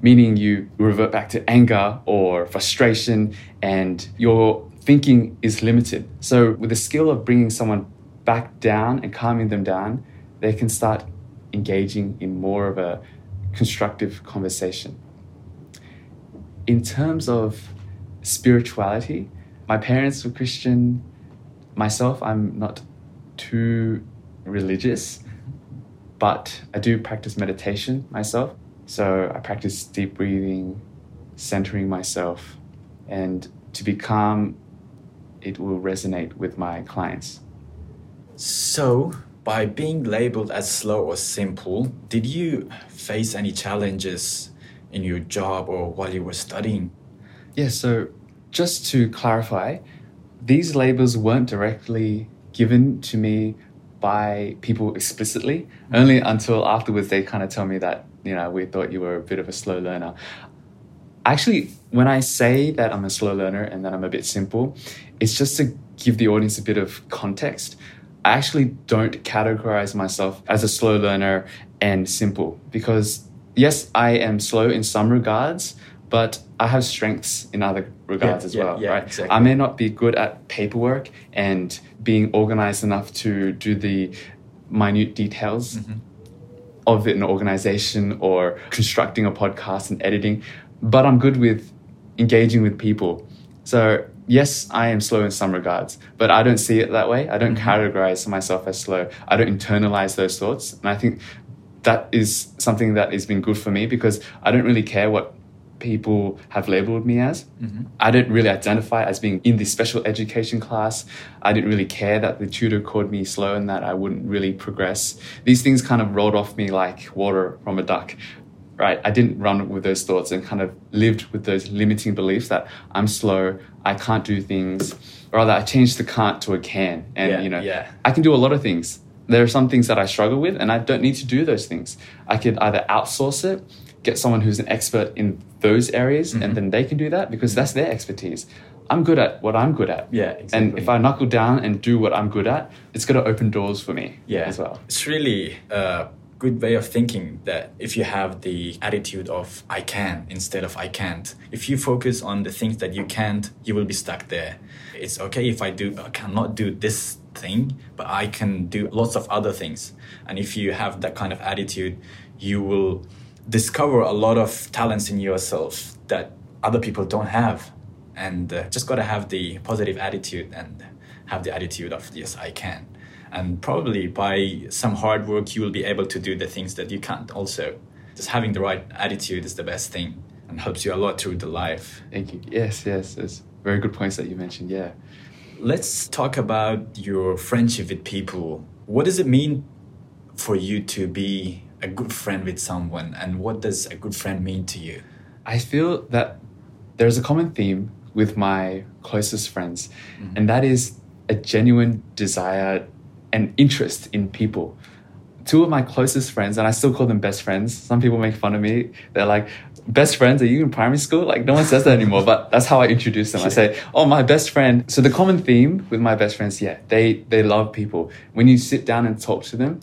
meaning 0.00 0.36
you 0.36 0.70
revert 0.78 1.10
back 1.10 1.28
to 1.30 1.48
anger 1.50 1.98
or 2.04 2.46
frustration 2.46 3.34
and 3.62 4.08
your 4.18 4.70
thinking 4.82 5.36
is 5.42 5.62
limited. 5.62 6.08
So, 6.20 6.52
with 6.52 6.70
the 6.70 6.76
skill 6.76 7.10
of 7.10 7.24
bringing 7.24 7.50
someone 7.50 7.86
back 8.24 8.60
down 8.60 9.00
and 9.02 9.12
calming 9.12 9.48
them 9.48 9.64
down, 9.64 10.04
they 10.40 10.52
can 10.52 10.68
start 10.68 11.04
engaging 11.54 12.18
in 12.20 12.40
more 12.40 12.66
of 12.66 12.76
a 12.76 13.00
constructive 13.54 14.22
conversation. 14.24 14.98
In 16.66 16.82
terms 16.82 17.28
of 17.28 17.68
spirituality, 18.22 19.30
my 19.68 19.78
parents 19.78 20.24
were 20.24 20.30
Christian. 20.30 21.02
Myself, 21.74 22.22
I'm 22.22 22.58
not 22.58 22.82
too 23.36 24.06
religious, 24.44 25.22
but 26.18 26.62
I 26.74 26.78
do 26.78 26.98
practice 26.98 27.36
meditation 27.36 28.06
myself. 28.10 28.54
So 28.86 29.32
I 29.34 29.38
practice 29.40 29.84
deep 29.84 30.14
breathing, 30.14 30.80
centering 31.36 31.88
myself, 31.88 32.56
and 33.08 33.48
to 33.72 33.84
be 33.84 33.94
calm, 33.94 34.56
it 35.40 35.58
will 35.58 35.80
resonate 35.80 36.34
with 36.34 36.58
my 36.58 36.82
clients. 36.82 37.40
So, 38.36 39.12
by 39.44 39.66
being 39.66 40.02
labeled 40.02 40.50
as 40.50 40.70
slow 40.70 41.04
or 41.04 41.16
simple, 41.16 41.84
did 42.08 42.24
you 42.26 42.70
face 42.88 43.34
any 43.34 43.52
challenges 43.52 44.50
in 44.90 45.04
your 45.04 45.18
job 45.18 45.68
or 45.68 45.92
while 45.92 46.12
you 46.12 46.24
were 46.24 46.32
studying? 46.32 46.90
Yeah, 47.54 47.68
so 47.68 48.08
just 48.50 48.86
to 48.86 49.10
clarify, 49.10 49.78
these 50.42 50.74
labels 50.74 51.16
weren't 51.16 51.48
directly 51.48 52.28
given 52.52 53.00
to 53.02 53.18
me 53.18 53.54
by 54.00 54.56
people 54.60 54.94
explicitly, 54.94 55.60
mm-hmm. 55.60 55.94
only 55.94 56.18
until 56.18 56.66
afterwards 56.66 57.08
they 57.08 57.22
kind 57.22 57.42
of 57.42 57.50
tell 57.50 57.66
me 57.66 57.78
that, 57.78 58.06
you 58.24 58.34
know, 58.34 58.50
we 58.50 58.64
thought 58.64 58.92
you 58.92 59.00
were 59.00 59.16
a 59.16 59.20
bit 59.20 59.38
of 59.38 59.48
a 59.48 59.52
slow 59.52 59.78
learner. 59.78 60.14
Actually, 61.26 61.70
when 61.90 62.06
I 62.06 62.20
say 62.20 62.70
that 62.72 62.92
I'm 62.92 63.04
a 63.04 63.10
slow 63.10 63.34
learner 63.34 63.62
and 63.62 63.84
that 63.84 63.92
I'm 63.94 64.04
a 64.04 64.10
bit 64.10 64.24
simple, 64.24 64.76
it's 65.20 65.36
just 65.36 65.56
to 65.56 65.76
give 65.96 66.18
the 66.18 66.28
audience 66.28 66.58
a 66.58 66.62
bit 66.62 66.76
of 66.76 67.06
context. 67.08 67.76
I 68.24 68.32
actually 68.32 68.66
don't 68.86 69.22
categorize 69.22 69.94
myself 69.94 70.42
as 70.46 70.64
a 70.64 70.68
slow 70.68 70.96
learner 70.96 71.46
and 71.80 72.08
simple 72.08 72.58
because, 72.70 73.28
yes, 73.54 73.90
I 73.94 74.12
am 74.12 74.40
slow 74.40 74.70
in 74.70 74.82
some 74.82 75.10
regards, 75.10 75.74
but 76.08 76.40
I 76.58 76.68
have 76.68 76.84
strengths 76.84 77.48
in 77.52 77.62
other 77.62 77.92
regards 78.06 78.44
yeah, 78.44 78.46
as 78.46 78.54
yeah, 78.54 78.64
well, 78.64 78.82
yeah, 78.82 78.88
right? 78.90 79.02
Exactly. 79.04 79.30
I 79.30 79.40
may 79.40 79.54
not 79.54 79.76
be 79.76 79.90
good 79.90 80.14
at 80.14 80.48
paperwork 80.48 81.10
and 81.32 81.78
being 82.02 82.30
organized 82.32 82.82
enough 82.82 83.12
to 83.14 83.52
do 83.52 83.74
the 83.74 84.12
minute 84.70 85.14
details 85.14 85.76
mm-hmm. 85.76 85.98
of 86.86 87.06
an 87.06 87.22
organization 87.22 88.16
or 88.20 88.58
constructing 88.70 89.26
a 89.26 89.32
podcast 89.32 89.90
and 89.90 90.02
editing, 90.02 90.42
but 90.82 91.04
I'm 91.04 91.18
good 91.18 91.36
with 91.36 91.70
engaging 92.18 92.62
with 92.62 92.78
people. 92.78 93.26
So 93.64 94.06
yes, 94.26 94.68
I 94.70 94.88
am 94.88 95.00
slow 95.00 95.24
in 95.24 95.30
some 95.30 95.52
regards, 95.52 95.98
but 96.16 96.30
I 96.30 96.42
don't 96.42 96.58
see 96.58 96.80
it 96.80 96.90
that 96.92 97.08
way. 97.08 97.28
I 97.28 97.38
don't 97.38 97.56
mm-hmm. 97.56 97.68
categorize 97.68 98.26
myself 98.26 98.66
as 98.66 98.80
slow. 98.80 99.08
I 99.28 99.36
don't 99.36 99.58
internalize 99.58 100.16
those 100.16 100.38
thoughts. 100.38 100.72
And 100.74 100.88
I 100.88 100.96
think 100.96 101.20
that 101.82 102.08
is 102.12 102.52
something 102.58 102.94
that 102.94 103.12
has 103.12 103.26
been 103.26 103.40
good 103.40 103.58
for 103.58 103.70
me 103.70 103.86
because 103.86 104.22
I 104.42 104.50
don't 104.50 104.64
really 104.64 104.82
care 104.82 105.10
what 105.10 105.34
people 105.78 106.38
have 106.48 106.66
labeled 106.66 107.04
me 107.04 107.20
as. 107.20 107.44
Mm-hmm. 107.60 107.84
I 108.00 108.10
didn't 108.10 108.32
really 108.32 108.48
identify 108.48 109.04
as 109.04 109.20
being 109.20 109.40
in 109.44 109.58
the 109.58 109.66
special 109.66 110.02
education 110.06 110.58
class. 110.58 111.04
I 111.42 111.52
didn't 111.52 111.68
really 111.68 111.84
care 111.84 112.18
that 112.20 112.38
the 112.38 112.46
tutor 112.46 112.80
called 112.80 113.10
me 113.10 113.24
slow 113.24 113.54
and 113.54 113.68
that 113.68 113.84
I 113.84 113.92
wouldn't 113.92 114.24
really 114.26 114.52
progress. 114.52 115.20
These 115.44 115.62
things 115.62 115.82
kind 115.82 116.00
of 116.00 116.14
rolled 116.14 116.34
off 116.34 116.56
me 116.56 116.70
like 116.70 117.14
water 117.14 117.58
from 117.64 117.78
a 117.78 117.82
duck 117.82 118.16
right? 118.76 119.00
I 119.04 119.10
didn't 119.10 119.38
run 119.38 119.68
with 119.68 119.84
those 119.84 120.02
thoughts 120.02 120.32
and 120.32 120.44
kind 120.44 120.60
of 120.60 120.74
lived 120.92 121.26
with 121.32 121.44
those 121.44 121.70
limiting 121.70 122.14
beliefs 122.14 122.48
that 122.48 122.66
I'm 122.92 123.06
slow, 123.06 123.58
I 123.84 123.94
can't 123.94 124.24
do 124.24 124.40
things. 124.40 124.92
Or 125.32 125.38
Rather, 125.38 125.52
I 125.52 125.62
changed 125.62 125.98
the 125.98 126.04
can't 126.04 126.40
to 126.42 126.54
a 126.54 126.58
can. 126.58 127.06
And, 127.16 127.30
yeah, 127.30 127.40
you 127.40 127.48
know, 127.48 127.60
yeah. 127.60 127.90
I 128.04 128.10
can 128.10 128.22
do 128.22 128.34
a 128.34 128.36
lot 128.36 128.52
of 128.52 128.62
things. 128.62 129.00
There 129.26 129.42
are 129.42 129.48
some 129.48 129.68
things 129.68 129.86
that 129.86 129.98
I 129.98 130.06
struggle 130.06 130.40
with, 130.40 130.56
and 130.56 130.70
I 130.70 130.78
don't 130.78 131.00
need 131.00 131.14
to 131.16 131.26
do 131.26 131.44
those 131.44 131.66
things. 131.66 131.96
I 132.26 132.36
could 132.36 132.58
either 132.58 132.84
outsource 132.90 133.44
it, 133.44 133.62
get 134.02 134.18
someone 134.18 134.42
who's 134.42 134.58
an 134.58 134.68
expert 134.68 135.16
in 135.16 135.42
those 135.60 135.88
areas, 135.90 136.34
mm-hmm. 136.34 136.42
and 136.42 136.54
then 136.54 136.70
they 136.70 136.84
can 136.84 136.98
do 136.98 137.08
that 137.10 137.30
because 137.30 137.54
that's 137.54 137.72
their 137.72 137.90
expertise. 137.90 138.46
I'm 138.90 139.02
good 139.02 139.18
at 139.18 139.42
what 139.42 139.56
I'm 139.56 139.72
good 139.72 139.88
at. 139.88 140.08
Yeah, 140.12 140.32
exactly. 140.32 140.58
And 140.58 140.78
if 140.78 140.88
I 140.90 140.98
knuckle 140.98 141.26
down 141.26 141.64
and 141.64 141.80
do 141.80 141.98
what 141.98 142.12
I'm 142.12 142.28
good 142.28 142.46
at, 142.46 142.70
it's 142.92 143.06
going 143.06 143.22
to 143.22 143.28
open 143.28 143.50
doors 143.50 143.82
for 143.82 143.94
me 143.94 144.18
yeah. 144.26 144.42
as 144.42 144.58
well. 144.58 144.78
It's 144.84 145.06
really 145.06 145.56
uh, 145.70 146.08
good 146.38 146.60
way 146.60 146.74
of 146.74 146.86
thinking 146.86 147.40
that 147.44 147.72
if 147.78 147.96
you 147.96 148.04
have 148.04 148.40
the 148.42 148.76
attitude 148.82 149.28
of 149.28 149.64
I 149.68 149.80
can 149.80 150.26
instead 150.28 150.64
of 150.64 150.76
I 150.76 150.88
can't, 150.88 151.34
if 151.50 151.68
you 151.68 151.76
focus 151.76 152.22
on 152.22 152.42
the 152.42 152.52
things 152.52 152.78
that 152.78 152.92
you 152.94 153.04
can't, 153.04 153.50
you 153.64 153.74
will 153.74 153.84
be 153.84 153.94
stuck 153.94 154.28
there. 154.28 154.58
It's 154.94 155.18
okay 155.20 155.48
if 155.48 155.62
I 155.62 155.70
do 155.70 155.96
I 155.98 156.10
cannot 156.10 156.54
do 156.54 156.74
this 156.74 157.18
thing, 157.34 157.78
but 157.96 158.06
I 158.06 158.26
can 158.26 158.66
do 158.66 158.88
lots 158.88 159.16
of 159.16 159.28
other 159.28 159.52
things. 159.52 159.92
And 160.26 160.38
if 160.38 160.56
you 160.56 160.72
have 160.72 161.00
that 161.02 161.14
kind 161.14 161.32
of 161.32 161.40
attitude, 161.40 161.98
you 162.38 162.62
will 162.62 163.04
discover 163.48 164.00
a 164.00 164.12
lot 164.12 164.38
of 164.38 164.70
talents 164.72 165.10
in 165.10 165.18
yourself 165.18 165.96
that 166.08 166.32
other 166.62 166.80
people 166.80 167.04
don't 167.04 167.26
have. 167.26 167.70
And 168.16 168.52
uh, 168.52 168.68
just 168.70 168.86
got 168.86 168.96
to 168.96 169.02
have 169.02 169.28
the 169.28 169.58
positive 169.58 169.98
attitude 169.98 170.52
and 170.54 170.84
have 171.26 171.42
the 171.42 171.52
attitude 171.52 171.92
of 171.92 172.10
yes, 172.14 172.36
I 172.36 172.52
can 172.52 172.93
and 173.34 173.60
probably 173.60 174.06
by 174.06 174.62
some 174.70 174.94
hard 174.94 175.26
work 175.26 175.54
you 175.54 175.62
will 175.62 175.70
be 175.70 175.84
able 175.84 176.06
to 176.06 176.18
do 176.18 176.36
the 176.36 176.46
things 176.46 176.76
that 176.76 176.90
you 176.90 177.00
can't 177.00 177.30
also. 177.32 177.76
Just 178.14 178.28
having 178.28 178.52
the 178.52 178.60
right 178.60 178.86
attitude 178.92 179.44
is 179.44 179.56
the 179.56 179.64
best 179.64 179.90
thing 179.90 180.22
and 180.48 180.60
helps 180.60 180.84
you 180.84 180.94
a 180.94 180.96
lot 180.96 181.20
through 181.20 181.36
the 181.36 181.48
life. 181.48 182.00
Thank 182.12 182.32
you. 182.32 182.40
Yes 182.48 182.86
yes 182.86 183.16
it's 183.18 183.42
very 183.64 183.78
good 183.78 183.92
points 183.92 184.16
that 184.16 184.28
you 184.28 184.36
mentioned 184.36 184.70
yeah. 184.70 184.92
Let's 185.58 186.08
talk 186.08 186.36
about 186.36 186.98
your 186.98 187.36
friendship 187.36 187.88
with 187.88 188.04
people. 188.04 188.64
What 188.86 189.04
does 189.04 189.18
it 189.18 189.26
mean 189.26 189.64
for 190.36 190.54
you 190.54 190.82
to 190.82 191.08
be 191.08 191.64
a 191.82 191.88
good 191.88 192.12
friend 192.12 192.44
with 192.44 192.58
someone 192.58 193.14
and 193.20 193.40
what 193.40 193.60
does 193.60 193.86
a 193.86 193.96
good 193.96 194.14
friend 194.14 194.44
mean 194.44 194.64
to 194.66 194.78
you? 194.78 195.02
I 195.44 195.58
feel 195.58 196.02
that 196.08 196.38
there's 196.96 197.18
a 197.18 197.22
common 197.22 197.50
theme 197.50 197.90
with 198.14 198.36
my 198.36 198.84
closest 199.02 199.50
friends 199.50 199.88
mm-hmm. 200.20 200.36
and 200.36 200.48
that 200.48 200.64
is 200.64 201.00
a 201.28 201.34
genuine 201.34 202.02
desire 202.14 202.86
and 203.34 203.52
interest 203.56 204.08
in 204.12 204.28
people. 204.30 204.66
two 205.44 205.62
of 205.62 205.68
my 205.68 205.82
closest 205.82 206.32
friends, 206.32 206.58
and 206.58 206.66
I 206.66 206.70
still 206.70 206.92
call 206.92 207.06
them 207.06 207.20
best 207.20 207.42
friends. 207.42 207.76
Some 207.76 208.00
people 208.00 208.18
make 208.18 208.34
fun 208.34 208.54
of 208.54 208.60
me. 208.60 208.90
They're 209.12 209.26
like, 209.26 209.48
best 209.86 210.16
friends, 210.16 210.42
are 210.42 210.46
you 210.46 210.62
in 210.62 210.70
primary 210.70 210.98
school? 210.98 211.24
Like, 211.24 211.44
no 211.44 211.54
one 211.54 211.64
says 211.64 211.84
that 211.84 211.92
anymore, 211.92 212.24
but 212.24 212.50
that's 212.50 212.66
how 212.66 212.80
I 212.80 212.86
introduce 212.86 213.32
them. 213.32 213.42
I 213.42 213.48
say, 213.48 213.78
oh, 213.94 214.06
my 214.06 214.22
best 214.22 214.50
friend. 214.50 214.90
So 214.90 215.00
the 215.02 215.10
common 215.10 215.38
theme 215.38 215.86
with 215.90 216.00
my 216.00 216.14
best 216.14 216.36
friends, 216.36 216.60
yeah, 216.60 216.78
they, 216.88 217.24
they 217.28 217.42
love 217.42 217.72
people. 217.72 218.10
When 218.32 218.48
you 218.48 218.58
sit 218.58 218.86
down 218.86 219.06
and 219.06 219.20
talk 219.20 219.44
to 219.44 219.56
them, 219.56 219.80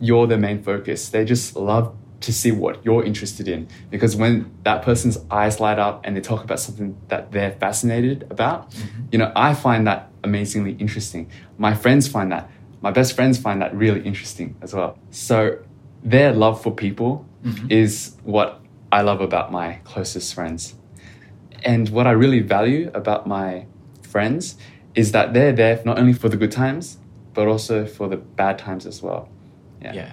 you're 0.00 0.26
the 0.26 0.38
main 0.38 0.62
focus. 0.62 1.08
They 1.08 1.24
just 1.24 1.56
love 1.56 1.94
to 2.20 2.32
see 2.32 2.50
what 2.50 2.84
you're 2.84 3.04
interested 3.04 3.46
in. 3.48 3.68
Because 3.90 4.16
when 4.16 4.50
that 4.64 4.82
person's 4.82 5.18
eyes 5.30 5.60
light 5.60 5.78
up 5.78 6.00
and 6.04 6.16
they 6.16 6.20
talk 6.20 6.42
about 6.44 6.60
something 6.60 6.98
that 7.08 7.32
they're 7.32 7.52
fascinated 7.52 8.26
about, 8.30 8.70
mm-hmm. 8.70 9.02
you 9.12 9.18
know, 9.18 9.32
I 9.34 9.54
find 9.54 9.86
that 9.86 10.10
amazingly 10.24 10.72
interesting. 10.72 11.30
My 11.58 11.74
friends 11.74 12.08
find 12.08 12.32
that. 12.32 12.50
My 12.80 12.90
best 12.90 13.14
friends 13.14 13.38
find 13.38 13.60
that 13.62 13.74
really 13.74 14.00
interesting 14.02 14.56
as 14.62 14.74
well. 14.74 14.98
So 15.10 15.58
their 16.02 16.32
love 16.32 16.62
for 16.62 16.72
people 16.72 17.26
mm-hmm. 17.44 17.70
is 17.70 18.16
what 18.22 18.60
I 18.92 19.02
love 19.02 19.20
about 19.20 19.50
my 19.52 19.80
closest 19.84 20.34
friends. 20.34 20.74
And 21.64 21.88
what 21.88 22.06
I 22.06 22.12
really 22.12 22.40
value 22.40 22.90
about 22.94 23.26
my 23.26 23.66
friends 24.02 24.56
is 24.94 25.12
that 25.12 25.34
they're 25.34 25.52
there 25.52 25.80
not 25.84 25.98
only 25.98 26.12
for 26.12 26.28
the 26.28 26.36
good 26.36 26.52
times, 26.52 26.98
but 27.34 27.46
also 27.46 27.84
for 27.84 28.08
the 28.08 28.16
bad 28.16 28.58
times 28.58 28.86
as 28.86 29.02
well. 29.02 29.28
Yeah. 29.82 29.92
yeah. 29.92 30.12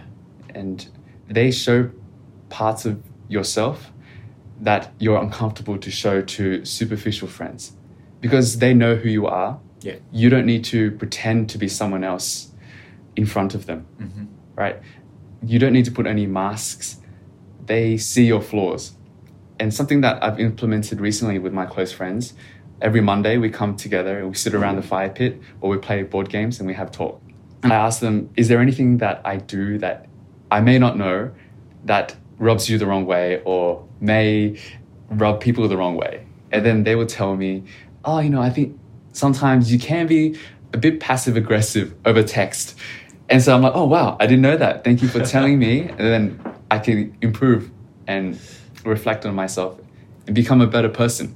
And 0.53 0.87
they 1.27 1.51
show 1.51 1.91
parts 2.49 2.85
of 2.85 3.01
yourself 3.27 3.91
that 4.61 4.93
you're 4.99 5.21
uncomfortable 5.21 5.77
to 5.77 5.91
show 5.91 6.21
to 6.21 6.63
superficial 6.65 7.27
friends 7.27 7.73
because 8.21 8.59
they 8.59 8.73
know 8.73 8.95
who 8.95 9.09
you 9.09 9.27
are. 9.27 9.59
Yeah. 9.81 9.95
You 10.11 10.29
don't 10.29 10.45
need 10.45 10.63
to 10.65 10.91
pretend 10.91 11.49
to 11.51 11.57
be 11.57 11.67
someone 11.67 12.03
else 12.03 12.51
in 13.15 13.25
front 13.25 13.55
of 13.55 13.65
them, 13.65 13.85
mm-hmm. 13.99 14.25
right? 14.55 14.79
You 15.43 15.59
don't 15.59 15.73
need 15.73 15.85
to 15.85 15.91
put 15.91 16.07
any 16.07 16.25
masks. 16.25 16.97
They 17.65 17.97
see 17.97 18.25
your 18.25 18.41
flaws. 18.41 18.93
And 19.59 19.73
something 19.73 20.01
that 20.01 20.23
I've 20.23 20.39
implemented 20.39 20.99
recently 20.99 21.39
with 21.39 21.53
my 21.53 21.65
close 21.65 21.91
friends, 21.91 22.33
every 22.81 23.01
Monday 23.01 23.37
we 23.37 23.49
come 23.49 23.75
together 23.75 24.19
and 24.19 24.29
we 24.29 24.35
sit 24.35 24.53
around 24.53 24.75
the 24.75 24.81
fire 24.81 25.09
pit 25.09 25.41
or 25.61 25.69
we 25.69 25.77
play 25.77 26.03
board 26.03 26.29
games 26.29 26.59
and 26.59 26.67
we 26.67 26.73
have 26.73 26.91
talk. 26.91 27.21
And 27.63 27.71
I 27.71 27.77
ask 27.77 27.99
them, 27.99 28.29
is 28.35 28.47
there 28.47 28.59
anything 28.59 28.97
that 28.97 29.21
I 29.23 29.37
do 29.37 29.77
that 29.79 30.07
I 30.51 30.61
may 30.61 30.77
not 30.77 30.97
know 30.97 31.31
that 31.85 32.15
rubs 32.37 32.69
you 32.69 32.77
the 32.77 32.85
wrong 32.85 33.05
way 33.05 33.41
or 33.45 33.87
may 33.99 34.59
rub 35.09 35.39
people 35.39 35.67
the 35.67 35.77
wrong 35.77 35.95
way. 35.95 36.25
And 36.51 36.65
then 36.65 36.83
they 36.83 36.95
would 36.95 37.09
tell 37.09 37.35
me, 37.35 37.63
oh, 38.03 38.19
you 38.19 38.29
know, 38.29 38.41
I 38.41 38.49
think 38.49 38.77
sometimes 39.13 39.71
you 39.71 39.79
can 39.79 40.07
be 40.07 40.37
a 40.73 40.77
bit 40.77 40.99
passive 40.99 41.37
aggressive 41.37 41.95
over 42.05 42.23
text. 42.23 42.77
And 43.29 43.41
so 43.41 43.55
I'm 43.55 43.61
like, 43.61 43.73
oh, 43.75 43.85
wow, 43.85 44.17
I 44.19 44.27
didn't 44.27 44.41
know 44.41 44.57
that. 44.57 44.83
Thank 44.83 45.01
you 45.01 45.07
for 45.07 45.23
telling 45.23 45.57
me. 45.57 45.81
And 45.89 45.99
then 45.99 46.55
I 46.69 46.79
can 46.79 47.17
improve 47.21 47.71
and 48.07 48.39
reflect 48.83 49.25
on 49.25 49.33
myself 49.33 49.79
and 50.27 50.35
become 50.35 50.61
a 50.61 50.67
better 50.67 50.89
person. 50.89 51.35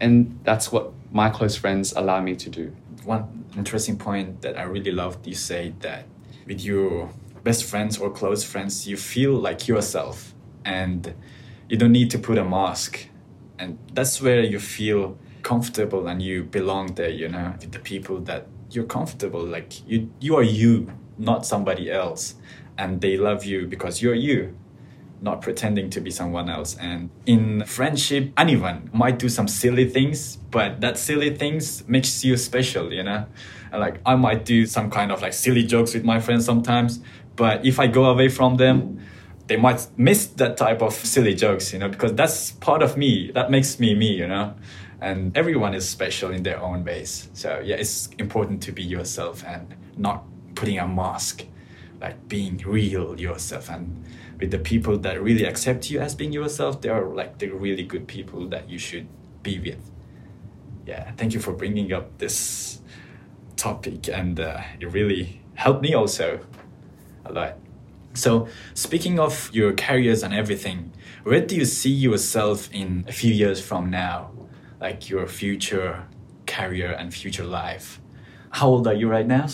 And 0.00 0.38
that's 0.44 0.72
what 0.72 0.92
my 1.12 1.30
close 1.30 1.56
friends 1.56 1.92
allow 1.92 2.20
me 2.20 2.36
to 2.36 2.50
do. 2.50 2.74
One 3.04 3.44
interesting 3.56 3.96
point 3.96 4.42
that 4.42 4.58
I 4.58 4.62
really 4.62 4.92
loved 4.92 5.26
you 5.26 5.34
say 5.34 5.74
that 5.80 6.06
with 6.46 6.60
your 6.62 7.10
best 7.44 7.64
friends 7.64 7.98
or 7.98 8.10
close 8.10 8.44
friends, 8.44 8.86
you 8.86 8.96
feel 8.96 9.32
like 9.32 9.68
yourself 9.68 10.34
and 10.64 11.14
you 11.68 11.76
don't 11.76 11.92
need 11.92 12.10
to 12.10 12.18
put 12.18 12.38
a 12.38 12.44
mask. 12.44 13.08
And 13.58 13.78
that's 13.92 14.20
where 14.20 14.42
you 14.42 14.58
feel 14.58 15.16
comfortable 15.42 16.08
and 16.08 16.20
you 16.20 16.44
belong 16.44 16.94
there, 16.94 17.08
you 17.08 17.28
know, 17.28 17.54
with 17.60 17.72
the 17.72 17.78
people 17.78 18.20
that 18.22 18.46
you're 18.70 18.84
comfortable. 18.84 19.44
Like 19.44 19.88
you, 19.88 20.10
you 20.20 20.36
are 20.36 20.42
you, 20.42 20.92
not 21.18 21.46
somebody 21.46 21.90
else. 21.90 22.34
And 22.78 23.00
they 23.00 23.16
love 23.16 23.44
you 23.44 23.66
because 23.66 24.02
you're 24.02 24.14
you, 24.14 24.56
not 25.20 25.40
pretending 25.40 25.90
to 25.90 26.00
be 26.00 26.10
someone 26.10 26.48
else. 26.48 26.76
And 26.76 27.10
in 27.24 27.64
friendship, 27.64 28.32
anyone 28.36 28.90
might 28.92 29.18
do 29.18 29.28
some 29.28 29.48
silly 29.48 29.88
things, 29.88 30.36
but 30.50 30.80
that 30.80 30.98
silly 30.98 31.34
things 31.34 31.86
makes 31.88 32.24
you 32.24 32.36
special, 32.36 32.92
you 32.92 33.02
know? 33.02 33.26
Like 33.72 34.00
I 34.04 34.14
might 34.16 34.44
do 34.44 34.66
some 34.66 34.90
kind 34.90 35.10
of 35.10 35.22
like 35.22 35.32
silly 35.32 35.64
jokes 35.64 35.94
with 35.94 36.04
my 36.04 36.20
friends 36.20 36.44
sometimes, 36.44 37.00
but 37.34 37.64
if 37.64 37.78
I 37.80 37.86
go 37.86 38.06
away 38.06 38.28
from 38.28 38.56
them, 38.56 39.00
they 39.46 39.56
might 39.56 39.86
miss 39.96 40.26
that 40.26 40.56
type 40.56 40.82
of 40.82 40.92
silly 40.92 41.34
jokes, 41.34 41.72
you 41.72 41.78
know, 41.78 41.88
because 41.88 42.12
that's 42.14 42.52
part 42.52 42.82
of 42.82 42.96
me. 42.96 43.30
That 43.32 43.50
makes 43.50 43.78
me 43.78 43.94
me, 43.94 44.12
you 44.12 44.26
know. 44.26 44.54
And 45.00 45.36
everyone 45.36 45.74
is 45.74 45.88
special 45.88 46.30
in 46.30 46.42
their 46.42 46.60
own 46.60 46.84
ways. 46.84 47.28
So 47.32 47.60
yeah, 47.64 47.76
it's 47.76 48.08
important 48.18 48.62
to 48.64 48.72
be 48.72 48.82
yourself 48.82 49.44
and 49.44 49.74
not 49.96 50.24
putting 50.56 50.78
a 50.80 50.88
mask, 50.88 51.44
like 52.00 52.28
being 52.28 52.58
real 52.66 53.18
yourself. 53.20 53.70
And 53.70 54.04
with 54.40 54.50
the 54.50 54.58
people 54.58 54.98
that 54.98 55.22
really 55.22 55.44
accept 55.44 55.90
you 55.90 56.00
as 56.00 56.14
being 56.16 56.32
yourself, 56.32 56.80
they 56.80 56.88
are 56.88 57.04
like 57.04 57.38
the 57.38 57.48
really 57.50 57.84
good 57.84 58.08
people 58.08 58.48
that 58.48 58.68
you 58.68 58.78
should 58.78 59.06
be 59.42 59.60
with. 59.60 59.90
Yeah, 60.86 61.12
thank 61.12 61.32
you 61.34 61.40
for 61.40 61.52
bringing 61.52 61.92
up 61.92 62.18
this 62.18 62.80
topic, 63.56 64.08
and 64.08 64.38
uh, 64.38 64.60
it 64.80 64.86
really 64.86 65.40
helped 65.54 65.82
me 65.82 65.94
also 65.94 66.40
a 67.24 67.32
lot. 67.32 67.58
So, 68.14 68.48
speaking 68.74 69.18
of 69.18 69.50
your 69.52 69.72
careers 69.72 70.22
and 70.22 70.32
everything, 70.32 70.92
where 71.24 71.40
do 71.40 71.56
you 71.56 71.64
see 71.64 71.90
yourself 71.90 72.70
in 72.72 73.04
a 73.08 73.12
few 73.12 73.32
years 73.32 73.60
from 73.60 73.90
now? 73.90 74.30
Like 74.80 75.10
your 75.10 75.26
future 75.26 76.06
career 76.46 76.92
and 76.92 77.12
future 77.12 77.44
life? 77.44 78.00
How 78.50 78.68
old 78.68 78.86
are 78.86 78.94
you 78.94 79.08
right 79.08 79.26
now? 79.26 79.48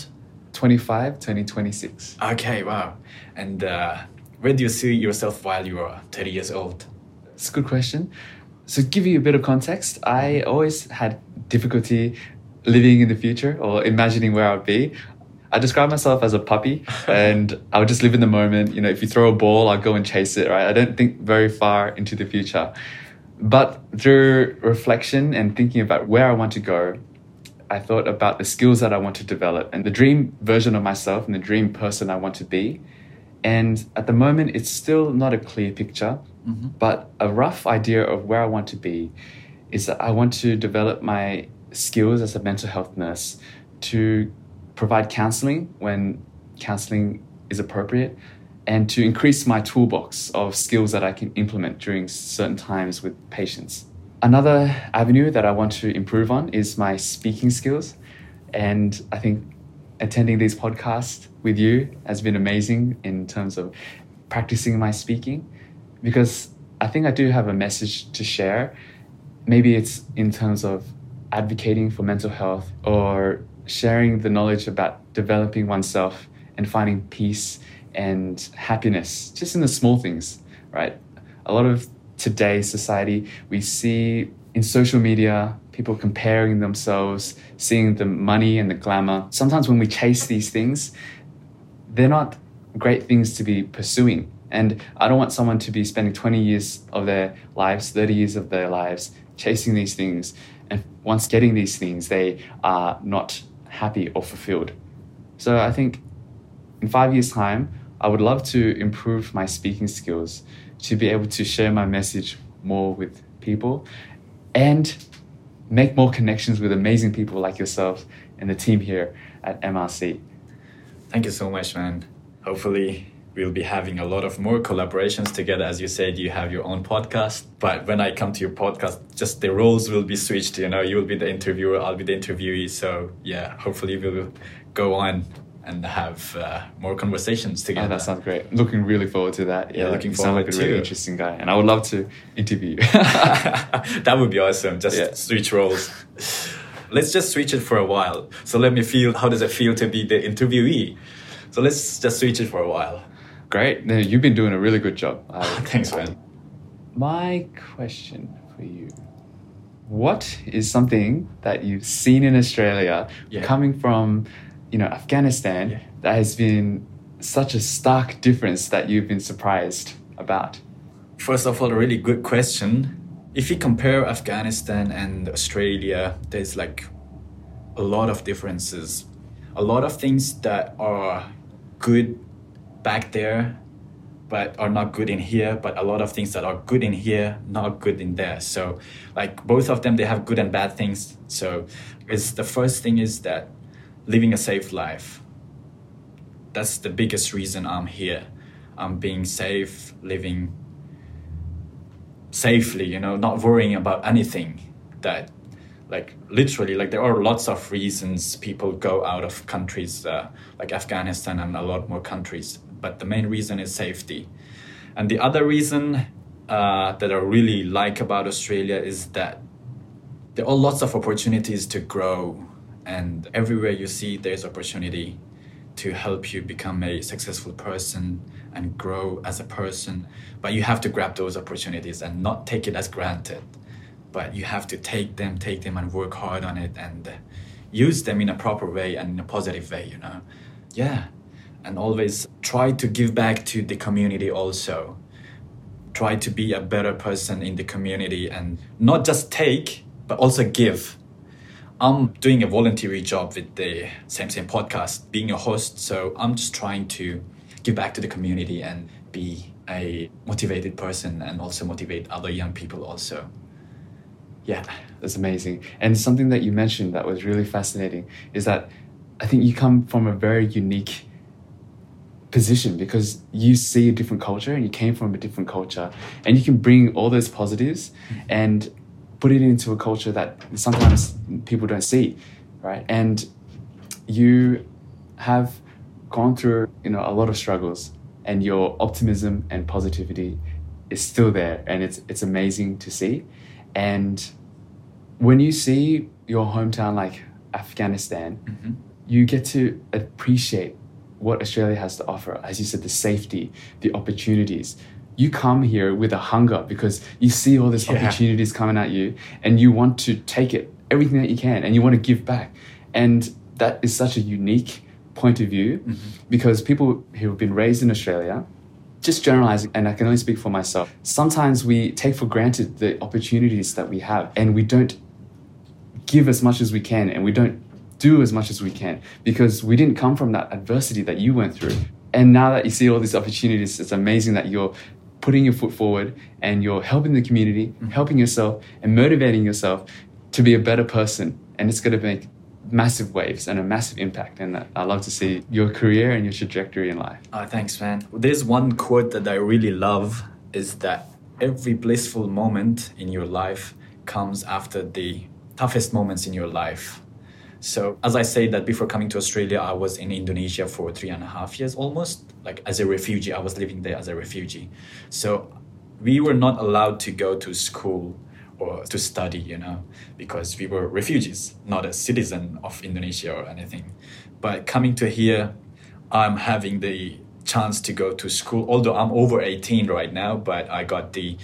25, 0.53 1.19
turning 1.19 1.45
26. 1.45 2.17
Okay, 2.21 2.63
wow. 2.63 2.97
And 3.35 3.63
uh, 3.63 3.97
where 4.39 4.53
do 4.53 4.63
you 4.63 4.69
see 4.69 4.93
yourself 4.93 5.43
while 5.43 5.67
you 5.67 5.79
are 5.79 6.01
30 6.11 6.31
years 6.31 6.51
old? 6.51 6.85
It's 7.33 7.49
a 7.49 7.51
good 7.51 7.65
question. 7.65 8.11
So, 8.65 8.81
to 8.81 8.87
give 8.87 9.05
you 9.05 9.17
a 9.17 9.21
bit 9.21 9.35
of 9.35 9.41
context, 9.41 9.99
I 10.03 10.41
always 10.41 10.89
had 10.89 11.19
difficulty 11.49 12.17
living 12.65 13.01
in 13.01 13.09
the 13.09 13.15
future 13.15 13.57
or 13.59 13.83
imagining 13.83 14.33
where 14.33 14.49
I'd 14.49 14.65
be. 14.65 14.93
I 15.51 15.59
describe 15.59 15.89
myself 15.89 16.23
as 16.23 16.33
a 16.33 16.39
puppy 16.39 16.85
and 17.07 17.61
I 17.71 17.79
would 17.79 17.87
just 17.87 18.01
live 18.03 18.13
in 18.13 18.21
the 18.21 18.27
moment. 18.27 18.73
You 18.73 18.81
know, 18.81 18.89
if 18.89 19.01
you 19.01 19.07
throw 19.07 19.29
a 19.29 19.35
ball, 19.35 19.67
I'll 19.69 19.81
go 19.81 19.95
and 19.95 20.05
chase 20.05 20.37
it, 20.37 20.49
right? 20.49 20.67
I 20.67 20.73
don't 20.73 20.95
think 20.97 21.21
very 21.21 21.49
far 21.49 21.89
into 21.89 22.15
the 22.15 22.25
future. 22.25 22.73
But 23.39 23.81
through 23.97 24.57
reflection 24.61 25.33
and 25.33 25.55
thinking 25.55 25.81
about 25.81 26.07
where 26.07 26.29
I 26.29 26.33
want 26.33 26.53
to 26.53 26.59
go, 26.59 26.97
I 27.73 27.79
thought 27.79 28.07
about 28.07 28.37
the 28.37 28.45
skills 28.45 28.81
that 28.81 28.93
I 28.93 28.97
want 28.97 29.15
to 29.15 29.23
develop 29.23 29.69
and 29.73 29.83
the 29.83 29.89
dream 29.89 30.37
version 30.41 30.75
of 30.75 30.83
myself 30.83 31.25
and 31.25 31.33
the 31.33 31.39
dream 31.49 31.73
person 31.73 32.11
I 32.11 32.17
want 32.17 32.35
to 32.35 32.45
be. 32.45 32.81
And 33.43 33.83
at 33.95 34.05
the 34.05 34.13
moment, 34.13 34.55
it's 34.55 34.69
still 34.69 35.11
not 35.11 35.33
a 35.33 35.39
clear 35.39 35.71
picture, 35.71 36.19
mm-hmm. 36.47 36.67
but 36.77 37.09
a 37.19 37.29
rough 37.33 37.65
idea 37.65 38.03
of 38.03 38.25
where 38.25 38.43
I 38.43 38.45
want 38.45 38.67
to 38.67 38.75
be 38.75 39.11
is 39.71 39.87
that 39.87 39.99
I 39.99 40.11
want 40.11 40.33
to 40.43 40.55
develop 40.55 41.01
my 41.01 41.47
skills 41.71 42.21
as 42.21 42.35
a 42.35 42.41
mental 42.43 42.69
health 42.69 42.95
nurse 42.95 43.39
to 43.81 44.31
provide 44.75 45.09
counseling 45.09 45.73
when 45.79 46.23
counseling 46.59 47.25
is 47.49 47.59
appropriate, 47.59 48.15
and 48.67 48.87
to 48.91 49.03
increase 49.03 49.47
my 49.47 49.61
toolbox 49.61 50.29
of 50.31 50.55
skills 50.55 50.91
that 50.91 51.03
I 51.03 51.11
can 51.11 51.33
implement 51.33 51.79
during 51.79 52.07
certain 52.07 52.55
times 52.55 53.01
with 53.01 53.15
patients. 53.31 53.85
Another 54.23 54.73
avenue 54.93 55.29
that 55.31 55.45
I 55.45 55.51
want 55.51 55.73
to 55.73 55.93
improve 55.93 56.31
on 56.31 56.47
is 56.53 56.77
my 56.77 56.95
speaking 56.95 57.49
skills. 57.49 57.97
And 58.53 59.01
I 59.11 59.19
think 59.19 59.43
attending 59.99 60.37
these 60.37 60.55
podcasts 60.55 61.27
with 61.41 61.59
you 61.59 61.99
has 62.05 62.21
been 62.21 62.37
amazing 62.37 62.95
in 63.03 63.27
terms 63.27 63.57
of 63.57 63.75
practicing 64.29 64.79
my 64.79 64.91
speaking 64.91 65.45
because 66.01 66.51
I 66.79 66.87
think 66.87 67.05
I 67.05 67.11
do 67.11 67.31
have 67.31 67.49
a 67.49 67.53
message 67.53 68.13
to 68.13 68.23
share. 68.23 68.77
Maybe 69.45 69.75
it's 69.75 70.03
in 70.15 70.31
terms 70.31 70.63
of 70.63 70.85
advocating 71.33 71.91
for 71.91 72.03
mental 72.03 72.29
health 72.29 72.71
or 72.85 73.43
sharing 73.65 74.19
the 74.19 74.29
knowledge 74.29 74.69
about 74.69 75.01
developing 75.11 75.67
oneself 75.67 76.29
and 76.57 76.65
finding 76.65 77.01
peace 77.09 77.59
and 77.93 78.39
happiness 78.55 79.31
just 79.31 79.53
in 79.53 79.59
the 79.59 79.67
small 79.67 79.97
things, 79.97 80.39
right? 80.71 80.97
A 81.45 81.51
lot 81.53 81.65
of 81.65 81.89
today's 82.17 82.69
society, 82.69 83.29
we 83.49 83.61
see 83.61 84.31
in 84.53 84.63
social 84.63 84.99
media 84.99 85.57
people 85.71 85.95
comparing 85.95 86.59
themselves, 86.59 87.35
seeing 87.57 87.95
the 87.95 88.05
money 88.05 88.59
and 88.59 88.69
the 88.69 88.75
glamour. 88.75 89.25
Sometimes 89.31 89.67
when 89.67 89.79
we 89.79 89.87
chase 89.87 90.27
these 90.27 90.49
things, 90.49 90.93
they're 91.89 92.07
not 92.07 92.37
great 92.77 93.03
things 93.03 93.35
to 93.37 93.43
be 93.43 93.63
pursuing. 93.63 94.31
And 94.51 94.81
I 94.97 95.07
don't 95.07 95.17
want 95.17 95.31
someone 95.31 95.59
to 95.59 95.71
be 95.71 95.83
spending 95.83 96.13
20 96.13 96.39
years 96.39 96.83
of 96.93 97.07
their 97.07 97.35
lives, 97.55 97.89
30 97.89 98.13
years 98.13 98.35
of 98.35 98.49
their 98.49 98.69
lives 98.69 99.11
chasing 99.35 99.73
these 99.73 99.95
things. 99.95 100.33
And 100.69 100.83
once 101.03 101.27
getting 101.27 101.55
these 101.55 101.77
things, 101.77 102.07
they 102.07 102.43
are 102.63 102.99
not 103.03 103.41
happy 103.67 104.09
or 104.09 104.21
fulfilled. 104.21 104.71
So 105.37 105.57
I 105.57 105.71
think 105.71 106.01
in 106.81 106.87
five 106.87 107.13
years' 107.13 107.31
time, 107.31 107.73
I 107.99 108.07
would 108.07 108.21
love 108.21 108.43
to 108.43 108.77
improve 108.77 109.33
my 109.33 109.45
speaking 109.45 109.87
skills 109.87 110.43
to 110.83 110.95
be 110.95 111.09
able 111.09 111.25
to 111.25 111.43
share 111.43 111.71
my 111.71 111.85
message 111.85 112.37
more 112.63 112.93
with 112.93 113.21
people 113.41 113.85
and 114.53 114.95
make 115.69 115.95
more 115.95 116.11
connections 116.11 116.59
with 116.59 116.71
amazing 116.71 117.11
people 117.11 117.39
like 117.39 117.57
yourself 117.57 118.05
and 118.37 118.49
the 118.49 118.55
team 118.55 118.79
here 118.79 119.15
at 119.43 119.61
MRC. 119.61 120.19
Thank 121.09 121.25
you 121.25 121.31
so 121.31 121.49
much, 121.49 121.75
man. 121.75 122.05
Hopefully, 122.43 123.13
we'll 123.35 123.51
be 123.51 123.63
having 123.63 123.99
a 123.99 124.05
lot 124.05 124.23
of 124.23 124.39
more 124.39 124.59
collaborations 124.59 125.33
together. 125.33 125.63
As 125.63 125.79
you 125.79 125.87
said, 125.87 126.17
you 126.17 126.29
have 126.29 126.51
your 126.51 126.63
own 126.63 126.83
podcast. 126.83 127.45
But 127.59 127.87
when 127.87 128.01
I 128.01 128.13
come 128.13 128.33
to 128.33 128.41
your 128.41 128.51
podcast, 128.51 128.99
just 129.15 129.41
the 129.41 129.51
roles 129.51 129.89
will 129.89 130.03
be 130.03 130.15
switched. 130.15 130.57
You 130.57 130.69
know, 130.69 130.81
you 130.81 130.97
will 130.97 131.05
be 131.05 131.17
the 131.17 131.29
interviewer, 131.29 131.79
I'll 131.79 131.95
be 131.95 132.03
the 132.03 132.17
interviewee. 132.17 132.69
So 132.69 133.11
yeah, 133.23 133.57
hopefully 133.57 133.97
we'll 133.97 134.31
go 134.73 134.93
on 134.93 135.25
and 135.65 135.85
have 135.85 136.35
uh, 136.35 136.61
more 136.79 136.95
conversations 136.95 137.63
Oh, 137.63 137.67
together. 137.67 137.87
that 137.89 138.01
sounds 138.01 138.23
great. 138.23 138.51
Looking 138.53 138.83
really 138.83 139.07
forward 139.07 139.33
to 139.35 139.45
that. 139.45 139.73
Yeah, 139.75 139.89
looking 139.89 140.11
you 140.11 140.17
sound 140.17 140.35
forward 140.35 140.45
like 140.47 140.55
a 140.55 140.57
really 140.57 140.77
interesting 140.77 141.15
guy, 141.17 141.35
and 141.35 141.49
I 141.49 141.55
would 141.55 141.65
love 141.65 141.83
to 141.89 142.07
interview 142.35 142.71
you. 142.71 142.75
that 144.03 144.15
would 144.19 144.29
be 144.29 144.39
awesome. 144.39 144.79
Just 144.79 144.97
Yeah. 144.97 145.13
switch 145.13 145.51
roles. 145.53 145.89
Let's 146.91 147.11
just 147.11 147.31
switch 147.31 147.53
it 147.53 147.61
for 147.61 147.77
a 147.77 147.85
while. 147.85 148.29
So 148.43 148.59
let 148.59 148.73
me 148.73 148.83
feel 148.83 149.13
how 149.13 149.29
does 149.29 149.41
it 149.41 149.51
feel 149.51 149.73
to 149.75 149.87
be 149.87 150.05
the 150.05 150.15
interviewee? 150.21 150.97
So 151.51 151.61
let's 151.61 151.99
just 151.99 152.19
switch 152.19 152.39
it 152.39 152.47
for 152.47 152.59
a 152.59 152.69
while. 152.69 153.03
great. 153.49 153.85
No, 153.85 153.97
you've 153.97 154.21
been 154.21 154.33
doing 154.35 154.51
a 154.53 154.59
really 154.59 154.79
good 154.79 154.95
job. 154.95 155.23
Thanks, 155.71 155.93
man. 155.95 156.17
My 156.95 157.47
question 157.75 158.27
for 158.55 158.63
you 158.63 158.89
What 159.87 160.39
is 160.45 160.69
something 160.71 161.29
that 161.41 161.63
you've 161.63 161.85
seen 161.85 162.23
in 162.23 162.35
Australia 162.35 163.07
Yeah. 163.29 163.43
coming 163.43 163.73
from, 163.79 164.25
you 164.73 164.79
know, 164.79 164.87
Afghanistan 164.87 165.69
Yeah. 165.69 165.79
that 166.01 166.15
has 166.15 166.35
been 166.35 166.85
such 167.19 167.53
a 167.53 167.59
stark 167.59 168.19
difference 168.21 168.69
that 168.69 168.89
you've 168.89 169.07
been 169.07 169.19
surprised 169.19 169.93
about? 170.17 170.59
First 171.17 171.45
of 171.45 171.61
all, 171.61 171.71
a 171.71 171.75
really 171.75 171.97
good 171.97 172.23
question. 172.23 172.97
If 173.35 173.51
you 173.51 173.55
compare 173.55 174.05
Afghanistan 174.05 174.91
and 174.91 175.29
Australia, 175.29 176.15
there's 176.31 176.57
like 176.57 176.87
a 177.77 177.83
lot 177.83 178.09
of 178.09 178.23
differences. 178.23 179.05
A 179.55 179.63
lot 179.63 179.83
of 179.83 179.93
things 179.95 180.41
that 180.41 180.75
are 180.79 181.23
good 181.77 182.17
back 182.81 183.11
there, 183.11 183.55
but 184.27 184.59
are 184.59 184.69
not 184.69 184.91
good 184.91 185.09
in 185.09 185.19
here, 185.19 185.55
but 185.55 185.77
a 185.77 185.83
lot 185.83 186.01
of 186.01 186.11
things 186.11 186.33
that 186.33 186.43
are 186.43 186.57
good 186.65 186.83
in 186.83 186.93
here, 186.93 187.37
not 187.47 187.79
good 187.79 188.01
in 188.01 188.15
there. 188.15 188.41
So, 188.41 188.79
like 189.15 189.45
both 189.45 189.69
of 189.69 189.81
them, 189.83 189.97
they 189.97 190.05
have 190.05 190.25
good 190.25 190.39
and 190.39 190.51
bad 190.51 190.75
things. 190.75 191.17
So, 191.27 191.67
it's 192.07 192.31
the 192.31 192.43
first 192.43 192.81
thing 192.81 192.97
is 192.97 193.21
that 193.21 193.47
living 194.05 194.33
a 194.33 194.37
safe 194.37 194.71
life. 194.73 195.21
That's 196.53 196.77
the 196.77 196.89
biggest 196.89 197.33
reason 197.33 197.65
I'm 197.65 197.87
here. 197.87 198.27
I'm 198.77 198.99
being 198.99 199.25
safe, 199.25 199.93
living 200.01 200.53
safely, 202.31 202.85
you 202.85 202.99
know, 202.99 203.15
not 203.15 203.41
worrying 203.41 203.75
about 203.75 204.05
anything 204.05 204.59
that 205.01 205.29
like 205.89 206.15
literally 206.29 206.75
like 206.75 206.89
there 206.91 207.03
are 207.03 207.21
lots 207.21 207.47
of 207.47 207.71
reasons 207.71 208.35
people 208.37 208.71
go 208.71 209.05
out 209.05 209.23
of 209.23 209.45
countries 209.45 210.05
uh, 210.05 210.27
like 210.57 210.71
afghanistan 210.71 211.39
and 211.39 211.55
a 211.55 211.61
lot 211.61 211.87
more 211.89 212.01
countries 212.01 212.57
but 212.81 212.99
the 212.99 213.05
main 213.05 213.27
reason 213.27 213.59
is 213.59 213.75
safety 213.75 214.27
and 214.95 215.09
the 215.09 215.19
other 215.19 215.45
reason 215.45 216.05
uh, 216.49 216.93
that 216.93 217.11
i 217.11 217.15
really 217.15 217.63
like 217.63 217.99
about 218.01 218.25
australia 218.25 218.77
is 218.77 219.07
that 219.07 219.41
there 220.35 220.47
are 220.47 220.55
lots 220.55 220.81
of 220.81 220.95
opportunities 220.95 221.67
to 221.67 221.79
grow 221.79 222.43
and 222.85 223.29
everywhere 223.33 223.71
you 223.71 223.87
see 223.87 224.17
there's 224.17 224.45
opportunity 224.45 225.19
to 225.75 225.91
help 225.91 226.33
you 226.33 226.41
become 226.41 226.83
a 226.83 227.01
successful 227.01 227.51
person 227.53 228.21
and 228.53 228.77
grow 228.77 229.21
as 229.25 229.39
a 229.39 229.43
person. 229.43 230.07
But 230.41 230.53
you 230.53 230.63
have 230.63 230.81
to 230.81 230.89
grab 230.89 231.15
those 231.15 231.35
opportunities 231.35 232.01
and 232.01 232.21
not 232.21 232.45
take 232.45 232.67
it 232.67 232.75
as 232.75 232.87
granted. 232.87 233.43
But 234.11 234.35
you 234.35 234.45
have 234.45 234.67
to 234.67 234.77
take 234.77 235.15
them 235.15 235.37
take 235.37 235.61
them 235.61 235.77
and 235.77 235.91
work 235.91 236.13
hard 236.13 236.43
on 236.45 236.57
it 236.57 236.77
and 236.77 237.09
use 237.71 238.03
them 238.03 238.21
in 238.21 238.29
a 238.29 238.35
proper 238.35 238.69
way 238.69 238.95
and 238.95 239.09
in 239.11 239.19
a 239.19 239.23
positive 239.23 239.71
way 239.71 239.89
you 239.91 239.97
know? 239.97 240.21
Yeah. 240.73 241.05
And 241.63 241.79
always 241.79 242.27
try 242.41 242.71
to 242.73 242.87
give 242.87 243.15
back 243.15 243.45
to 243.47 243.63
the 243.63 243.75
community 243.75 244.29
also. 244.29 244.97
Try 245.93 246.15
to 246.17 246.29
be 246.29 246.53
a 246.53 246.59
better 246.59 246.93
person 246.93 247.41
in 247.41 247.55
the 247.55 247.63
community 247.63 248.29
and 248.29 248.59
not 248.79 249.05
just 249.05 249.31
take 249.31 249.85
but 250.07 250.19
also 250.19 250.43
give 250.43 250.97
i'm 251.83 252.07
doing 252.19 252.41
a 252.41 252.47
voluntary 252.47 253.01
job 253.01 253.35
with 253.35 253.53
the 253.55 253.87
same 254.07 254.29
same 254.29 254.47
podcast 254.47 255.11
being 255.11 255.29
a 255.31 255.37
host 255.37 255.77
so 255.77 256.13
i'm 256.17 256.33
just 256.33 256.53
trying 256.55 256.87
to 256.87 257.23
give 257.63 257.75
back 257.75 257.93
to 257.93 258.01
the 258.01 258.07
community 258.07 258.63
and 258.63 258.89
be 259.11 259.53
a 259.69 260.09
motivated 260.25 260.75
person 260.75 261.21
and 261.21 261.39
also 261.39 261.63
motivate 261.65 262.09
other 262.09 262.29
young 262.29 262.51
people 262.51 262.83
also 262.83 263.29
yeah 264.45 264.63
That's 265.03 265.17
amazing. 265.17 265.65
And 265.81 265.97
something 265.97 266.29
that 266.29 266.43
you 266.43 266.53
mentioned 266.53 266.93
that 266.93 267.05
was 267.05 267.25
really 267.25 267.43
fascinating 267.43 268.07
is 268.33 268.45
that 268.45 268.69
I 269.19 269.27
think 269.27 269.43
you 269.43 269.53
come 269.53 269.85
from 269.85 270.07
a 270.07 270.13
very 270.13 270.45
unique 270.45 271.07
position 272.31 272.77
because 272.77 273.21
you 273.33 273.57
see 273.57 273.89
a 273.89 273.91
different 273.91 274.23
culture 274.23 274.53
and 274.53 274.63
you 274.63 274.69
came 274.69 274.95
from 274.95 275.13
a 275.13 275.17
different 275.17 275.49
culture 275.49 275.91
and 276.25 276.37
you 276.37 276.43
can 276.43 276.55
bring 276.55 276.95
all 276.95 277.09
those 277.09 277.27
positives 277.27 277.91
mm. 278.07 278.23
and 278.29 278.73
put 279.23 279.31
it 279.31 279.41
into 279.41 279.71
a 279.71 279.77
culture 279.77 280.11
that 280.11 280.35
sometimes 280.55 281.15
people 281.45 281.65
don't 281.65 281.81
see, 281.93 282.17
right? 282.61 282.83
And 282.89 283.25
you 284.05 284.67
have 285.15 285.61
gone 286.09 286.35
through, 286.35 286.67
you 286.83 286.89
know, 286.89 286.99
a 287.07 287.13
lot 287.19 287.29
of 287.29 287.37
struggles 287.37 287.93
and 288.25 288.43
your 288.43 288.75
optimism 288.81 289.45
and 289.49 289.65
positivity 289.65 290.37
is 290.89 290.99
still 291.01 291.31
there 291.31 291.63
and 291.67 291.81
it's 291.81 292.01
it's 292.09 292.21
amazing 292.21 292.77
to 292.79 292.91
see. 292.91 293.23
And 293.73 294.17
when 295.19 295.39
you 295.39 295.53
see 295.53 296.09
your 296.27 296.45
hometown 296.45 296.93
like 297.03 297.15
Afghanistan, 297.53 298.29
Mhm. 298.43 298.75
you 299.07 299.23
get 299.23 299.45
to 299.55 299.61
appreciate 299.93 300.75
what 301.19 301.41
Australia 301.41 301.77
has 301.85 301.95
to 301.99 302.03
offer. 302.07 302.33
As 302.43 302.59
you 302.59 302.65
said, 302.65 302.81
the 302.83 302.89
safety, 303.07 303.53
the 303.79 303.89
opportunities. 303.93 304.75
You 305.15 305.29
come 305.29 305.63
here 305.63 305.93
with 305.93 306.11
a 306.13 306.17
hunger 306.17 306.63
because 306.67 307.01
you 307.19 307.29
see 307.29 307.59
all 307.59 307.69
these 307.69 307.87
Yeah. 307.87 307.95
opportunities 307.95 308.51
coming 308.51 308.77
at 308.77 308.89
you 308.89 309.13
and 309.43 309.59
you 309.59 309.71
want 309.71 309.97
to 309.99 310.15
take 310.25 310.53
it, 310.53 310.73
everything 310.89 311.21
that 311.21 311.29
you 311.29 311.37
can, 311.37 311.63
and 311.63 311.75
you 311.75 311.81
want 311.81 311.93
to 311.93 312.01
give 312.01 312.25
back. 312.25 312.53
And 312.93 313.29
that 313.57 313.79
is 313.81 313.95
such 313.95 314.17
a 314.17 314.21
unique 314.21 314.83
point 315.15 315.39
of 315.39 315.49
view 315.49 315.77
mm-hmm. 315.79 315.95
because 316.29 316.61
people 316.61 317.03
who 317.13 317.29
have 317.29 317.37
been 317.37 317.53
raised 317.53 317.83
in 317.83 317.91
Australia, 317.91 318.43
just 319.01 319.23
generalizing, 319.23 319.69
and 319.73 319.87
I 319.87 319.93
can 319.93 320.07
only 320.07 320.17
speak 320.17 320.37
for 320.37 320.49
myself, 320.49 320.93
sometimes 321.03 321.63
we 321.65 321.91
take 321.91 322.15
for 322.15 322.25
granted 322.25 322.79
the 322.79 323.01
opportunities 323.01 323.75
that 323.75 323.89
we 323.89 323.99
have 323.99 324.31
and 324.35 324.55
we 324.55 324.63
don't 324.63 324.97
give 326.05 326.27
as 326.27 326.41
much 326.41 326.61
as 326.61 326.71
we 326.71 326.79
can 326.79 327.09
and 327.09 327.23
we 327.23 327.31
don't 327.31 327.61
do 327.99 328.21
as 328.21 328.33
much 328.33 328.49
as 328.49 328.61
we 328.61 328.69
can 328.69 329.01
because 329.23 329.63
we 329.63 329.75
didn't 329.75 329.95
come 329.95 330.15
from 330.15 330.31
that 330.33 330.51
adversity 330.51 331.01
that 331.03 331.19
you 331.19 331.33
went 331.33 331.53
through. 331.53 331.75
And 332.13 332.33
now 332.33 332.51
that 332.51 332.65
you 332.65 332.71
see 332.71 332.89
all 332.89 332.99
these 332.99 333.15
opportunities, 333.15 333.79
it's 333.79 333.91
amazing 333.91 334.33
that 334.35 334.47
you're 334.47 334.73
putting 335.23 335.45
your 335.45 335.53
foot 335.53 335.73
forward 335.73 336.13
and 336.41 336.61
you're 336.65 336.83
helping 336.83 337.13
the 337.13 337.21
community, 337.21 337.67
mm. 337.67 337.89
helping 337.89 338.17
yourself, 338.17 338.61
and 338.81 338.93
motivating 338.93 339.45
yourself 339.45 339.85
to 340.33 340.43
be 340.43 340.53
a 340.53 340.59
better 340.59 340.83
person. 340.83 341.39
And 341.57 341.69
it's 341.69 341.79
going 341.79 341.97
to 341.97 342.05
make 342.05 342.27
massive 342.69 343.13
waves 343.13 343.47
and 343.47 343.57
a 343.57 343.63
massive 343.63 343.99
impact. 343.99 344.41
And 344.41 344.65
I 344.75 344.83
love 344.83 345.01
to 345.03 345.11
see 345.11 345.43
your 345.49 345.69
career 345.69 346.11
and 346.11 346.25
your 346.25 346.33
trajectory 346.33 346.89
in 346.89 346.97
life. 346.97 347.19
Oh, 347.31 347.45
thanks, 347.45 347.79
man. 347.79 348.05
There's 348.11 348.43
one 348.43 348.73
quote 348.73 349.11
that 349.11 349.25
I 349.25 349.35
really 349.35 349.71
love 349.71 350.23
is 350.51 350.75
that 350.79 351.07
every 351.39 351.73
blissful 351.73 352.27
moment 352.27 352.91
in 352.97 353.07
your 353.07 353.25
life 353.25 353.75
comes 354.05 354.43
after 354.43 354.83
the 354.83 355.23
toughest 355.55 355.93
moments 355.93 356.27
in 356.27 356.33
your 356.33 356.47
life. 356.47 357.01
So, 357.63 357.97
as 358.03 358.17
I 358.17 358.23
say 358.23 358.47
that 358.47 358.65
before 358.65 358.87
coming 358.87 359.07
to 359.07 359.17
Australia, 359.17 359.57
I 359.59 359.71
was 359.71 359.97
in 359.97 360.11
Indonesia 360.11 360.67
for 360.67 360.91
three 360.91 361.11
and 361.11 361.23
a 361.23 361.25
half 361.25 361.57
years 361.57 361.75
almost, 361.75 362.33
like 362.43 362.61
as 362.65 362.81
a 362.81 362.85
refugee. 362.85 363.31
I 363.31 363.39
was 363.39 363.57
living 363.57 363.83
there 363.83 363.95
as 363.95 364.09
a 364.09 364.15
refugee. 364.17 364.69
So, 365.09 365.49
we 366.01 366.19
were 366.19 366.33
not 366.33 366.59
allowed 366.59 366.99
to 367.07 367.11
go 367.11 367.37
to 367.37 367.53
school 367.53 368.19
or 368.59 368.83
to 368.83 368.99
study, 368.99 369.39
you 369.39 369.57
know, 369.57 369.81
because 370.17 370.59
we 370.59 370.67
were 370.67 370.89
refugees, 370.89 371.55
not 371.65 371.85
a 371.85 371.93
citizen 371.93 372.59
of 372.65 372.83
Indonesia 372.83 373.33
or 373.33 373.47
anything. 373.47 373.93
But 374.41 374.65
coming 374.65 374.93
to 374.95 375.09
here, 375.09 375.55
I'm 376.11 376.35
having 376.35 376.81
the 376.81 377.17
chance 377.45 377.79
to 377.81 377.93
go 377.93 378.11
to 378.11 378.29
school, 378.29 378.69
although 378.69 378.95
I'm 378.95 379.13
over 379.13 379.41
18 379.41 379.87
right 379.87 380.11
now, 380.11 380.35
but 380.35 380.69
I 380.69 380.83
got 380.83 381.13
the 381.13 381.37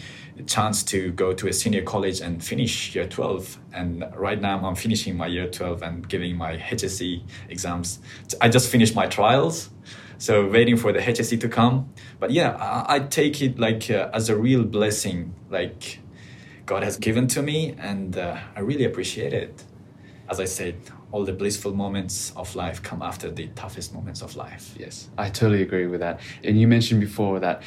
chance 0.45 0.83
to 0.83 1.11
go 1.11 1.33
to 1.33 1.47
a 1.47 1.53
senior 1.53 1.83
college 1.83 2.21
and 2.21 2.43
finish 2.43 2.95
year 2.95 3.07
12. 3.07 3.57
And 3.73 4.05
right 4.15 4.39
now 4.39 4.59
I'm 4.65 4.75
finishing 4.75 5.15
my 5.17 5.27
year 5.27 5.47
12 5.47 5.81
and 5.81 6.07
giving 6.07 6.35
my 6.35 6.57
HSC 6.57 7.23
exams. 7.49 7.99
I 8.41 8.49
just 8.49 8.69
finished 8.69 8.95
my 8.95 9.07
trials. 9.07 9.69
So 10.17 10.49
waiting 10.49 10.75
for 10.75 10.91
the 10.91 10.99
HSC 10.99 11.39
to 11.41 11.49
come. 11.49 11.93
But 12.19 12.31
yeah, 12.31 12.51
I, 12.55 12.95
I 12.95 12.99
take 12.99 13.41
it 13.41 13.57
like 13.57 13.89
uh, 13.89 14.09
as 14.13 14.29
a 14.29 14.35
real 14.35 14.63
blessing, 14.63 15.33
like 15.49 15.99
God 16.65 16.83
has 16.83 16.97
given 16.97 17.27
to 17.29 17.41
me, 17.41 17.73
and 17.79 18.17
uh, 18.17 18.37
I 18.55 18.59
really 18.59 18.83
appreciate 18.83 19.33
it. 19.33 19.63
As 20.29 20.39
I 20.41 20.45
said, 20.45 20.75
all 21.11 21.23
the 21.23 21.33
blissful 21.33 21.73
moments 21.73 22.31
of 22.35 22.53
life 22.55 22.83
come 22.83 23.01
after 23.01 23.31
the 23.31 23.47
toughest 23.55 23.93
moments 23.93 24.21
of 24.21 24.35
life. 24.35 24.75
Yes, 24.77 25.09
I 25.17 25.29
totally 25.29 25.61
agree 25.61 25.87
with 25.87 26.01
that. 26.01 26.19
And 26.43 26.59
you 26.59 26.67
mentioned 26.67 26.99
before 26.99 27.39
that 27.39 27.63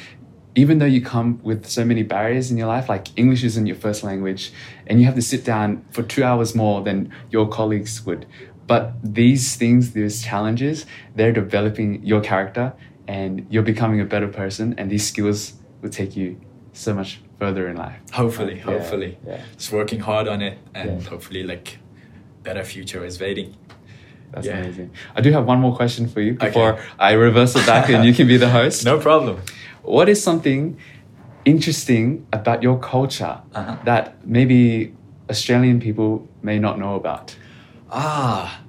even 0.55 0.77
though 0.79 0.85
you 0.85 1.01
come 1.01 1.39
with 1.43 1.65
so 1.67 1.83
many 1.83 2.03
barriers 2.03 2.51
in 2.51 2.57
your 2.57 2.67
life, 2.67 2.87
like 2.89 3.07
English 3.17 3.43
isn't 3.43 3.65
your 3.65 3.75
first 3.75 4.03
language, 4.03 4.51
and 4.87 4.99
you 4.99 5.05
have 5.05 5.15
to 5.15 5.21
sit 5.21 5.43
down 5.43 5.83
for 5.91 6.03
two 6.03 6.23
hours 6.23 6.53
more 6.55 6.81
than 6.83 7.11
your 7.31 7.47
colleagues 7.47 8.05
would. 8.05 8.25
But 8.67 8.93
these 9.03 9.55
things, 9.55 9.91
these 9.93 10.23
challenges, 10.23 10.85
they're 11.15 11.33
developing 11.33 12.03
your 12.05 12.21
character 12.21 12.73
and 13.07 13.45
you're 13.49 13.63
becoming 13.63 13.99
a 13.99 14.05
better 14.05 14.27
person, 14.29 14.75
and 14.77 14.89
these 14.89 15.05
skills 15.07 15.53
will 15.81 15.89
take 15.89 16.15
you 16.15 16.39
so 16.71 16.93
much 16.93 17.19
further 17.39 17.67
in 17.67 17.75
life. 17.75 17.95
Hopefully, 18.13 18.55
Yeah, 18.57 18.63
hopefully. 18.63 19.17
yeah. 19.27 19.41
Just 19.57 19.71
working 19.73 19.99
hard 19.99 20.27
on 20.27 20.41
it 20.41 20.57
and 20.73 21.01
Yeah. 21.01 21.09
hopefully 21.09 21.43
like 21.43 21.77
better 22.43 22.63
future 22.63 23.03
is 23.03 23.19
waiting. 23.19 23.55
That's 24.31 24.47
Yeah. 24.47 24.59
amazing. 24.59 24.91
I 25.15 25.21
do 25.21 25.31
have 25.33 25.45
one 25.45 25.59
more 25.59 25.75
question 25.75 26.07
for 26.07 26.21
you 26.21 26.33
Okay. 26.33 26.47
before 26.47 26.79
I 26.97 27.11
reverse 27.13 27.55
it 27.55 27.65
back 27.65 27.89
and 27.89 28.05
you 28.05 28.13
can 28.13 28.27
be 28.27 28.37
the 28.37 28.49
host. 28.49 28.85
No 28.85 28.97
problem. 28.97 29.37
What 29.83 30.07
is 30.09 30.23
something 30.23 30.77
interesting 31.45 32.25
about 32.31 32.63
your 32.63 32.79
culture 32.79 33.39
Uh-huh. 33.53 33.75
that 33.85 34.25
maybe 34.25 34.93
Australian 35.29 35.79
people 35.79 36.27
may 36.41 36.57
not 36.59 36.79
know 36.79 36.95
about? 36.95 37.35
Ah, 37.91 38.61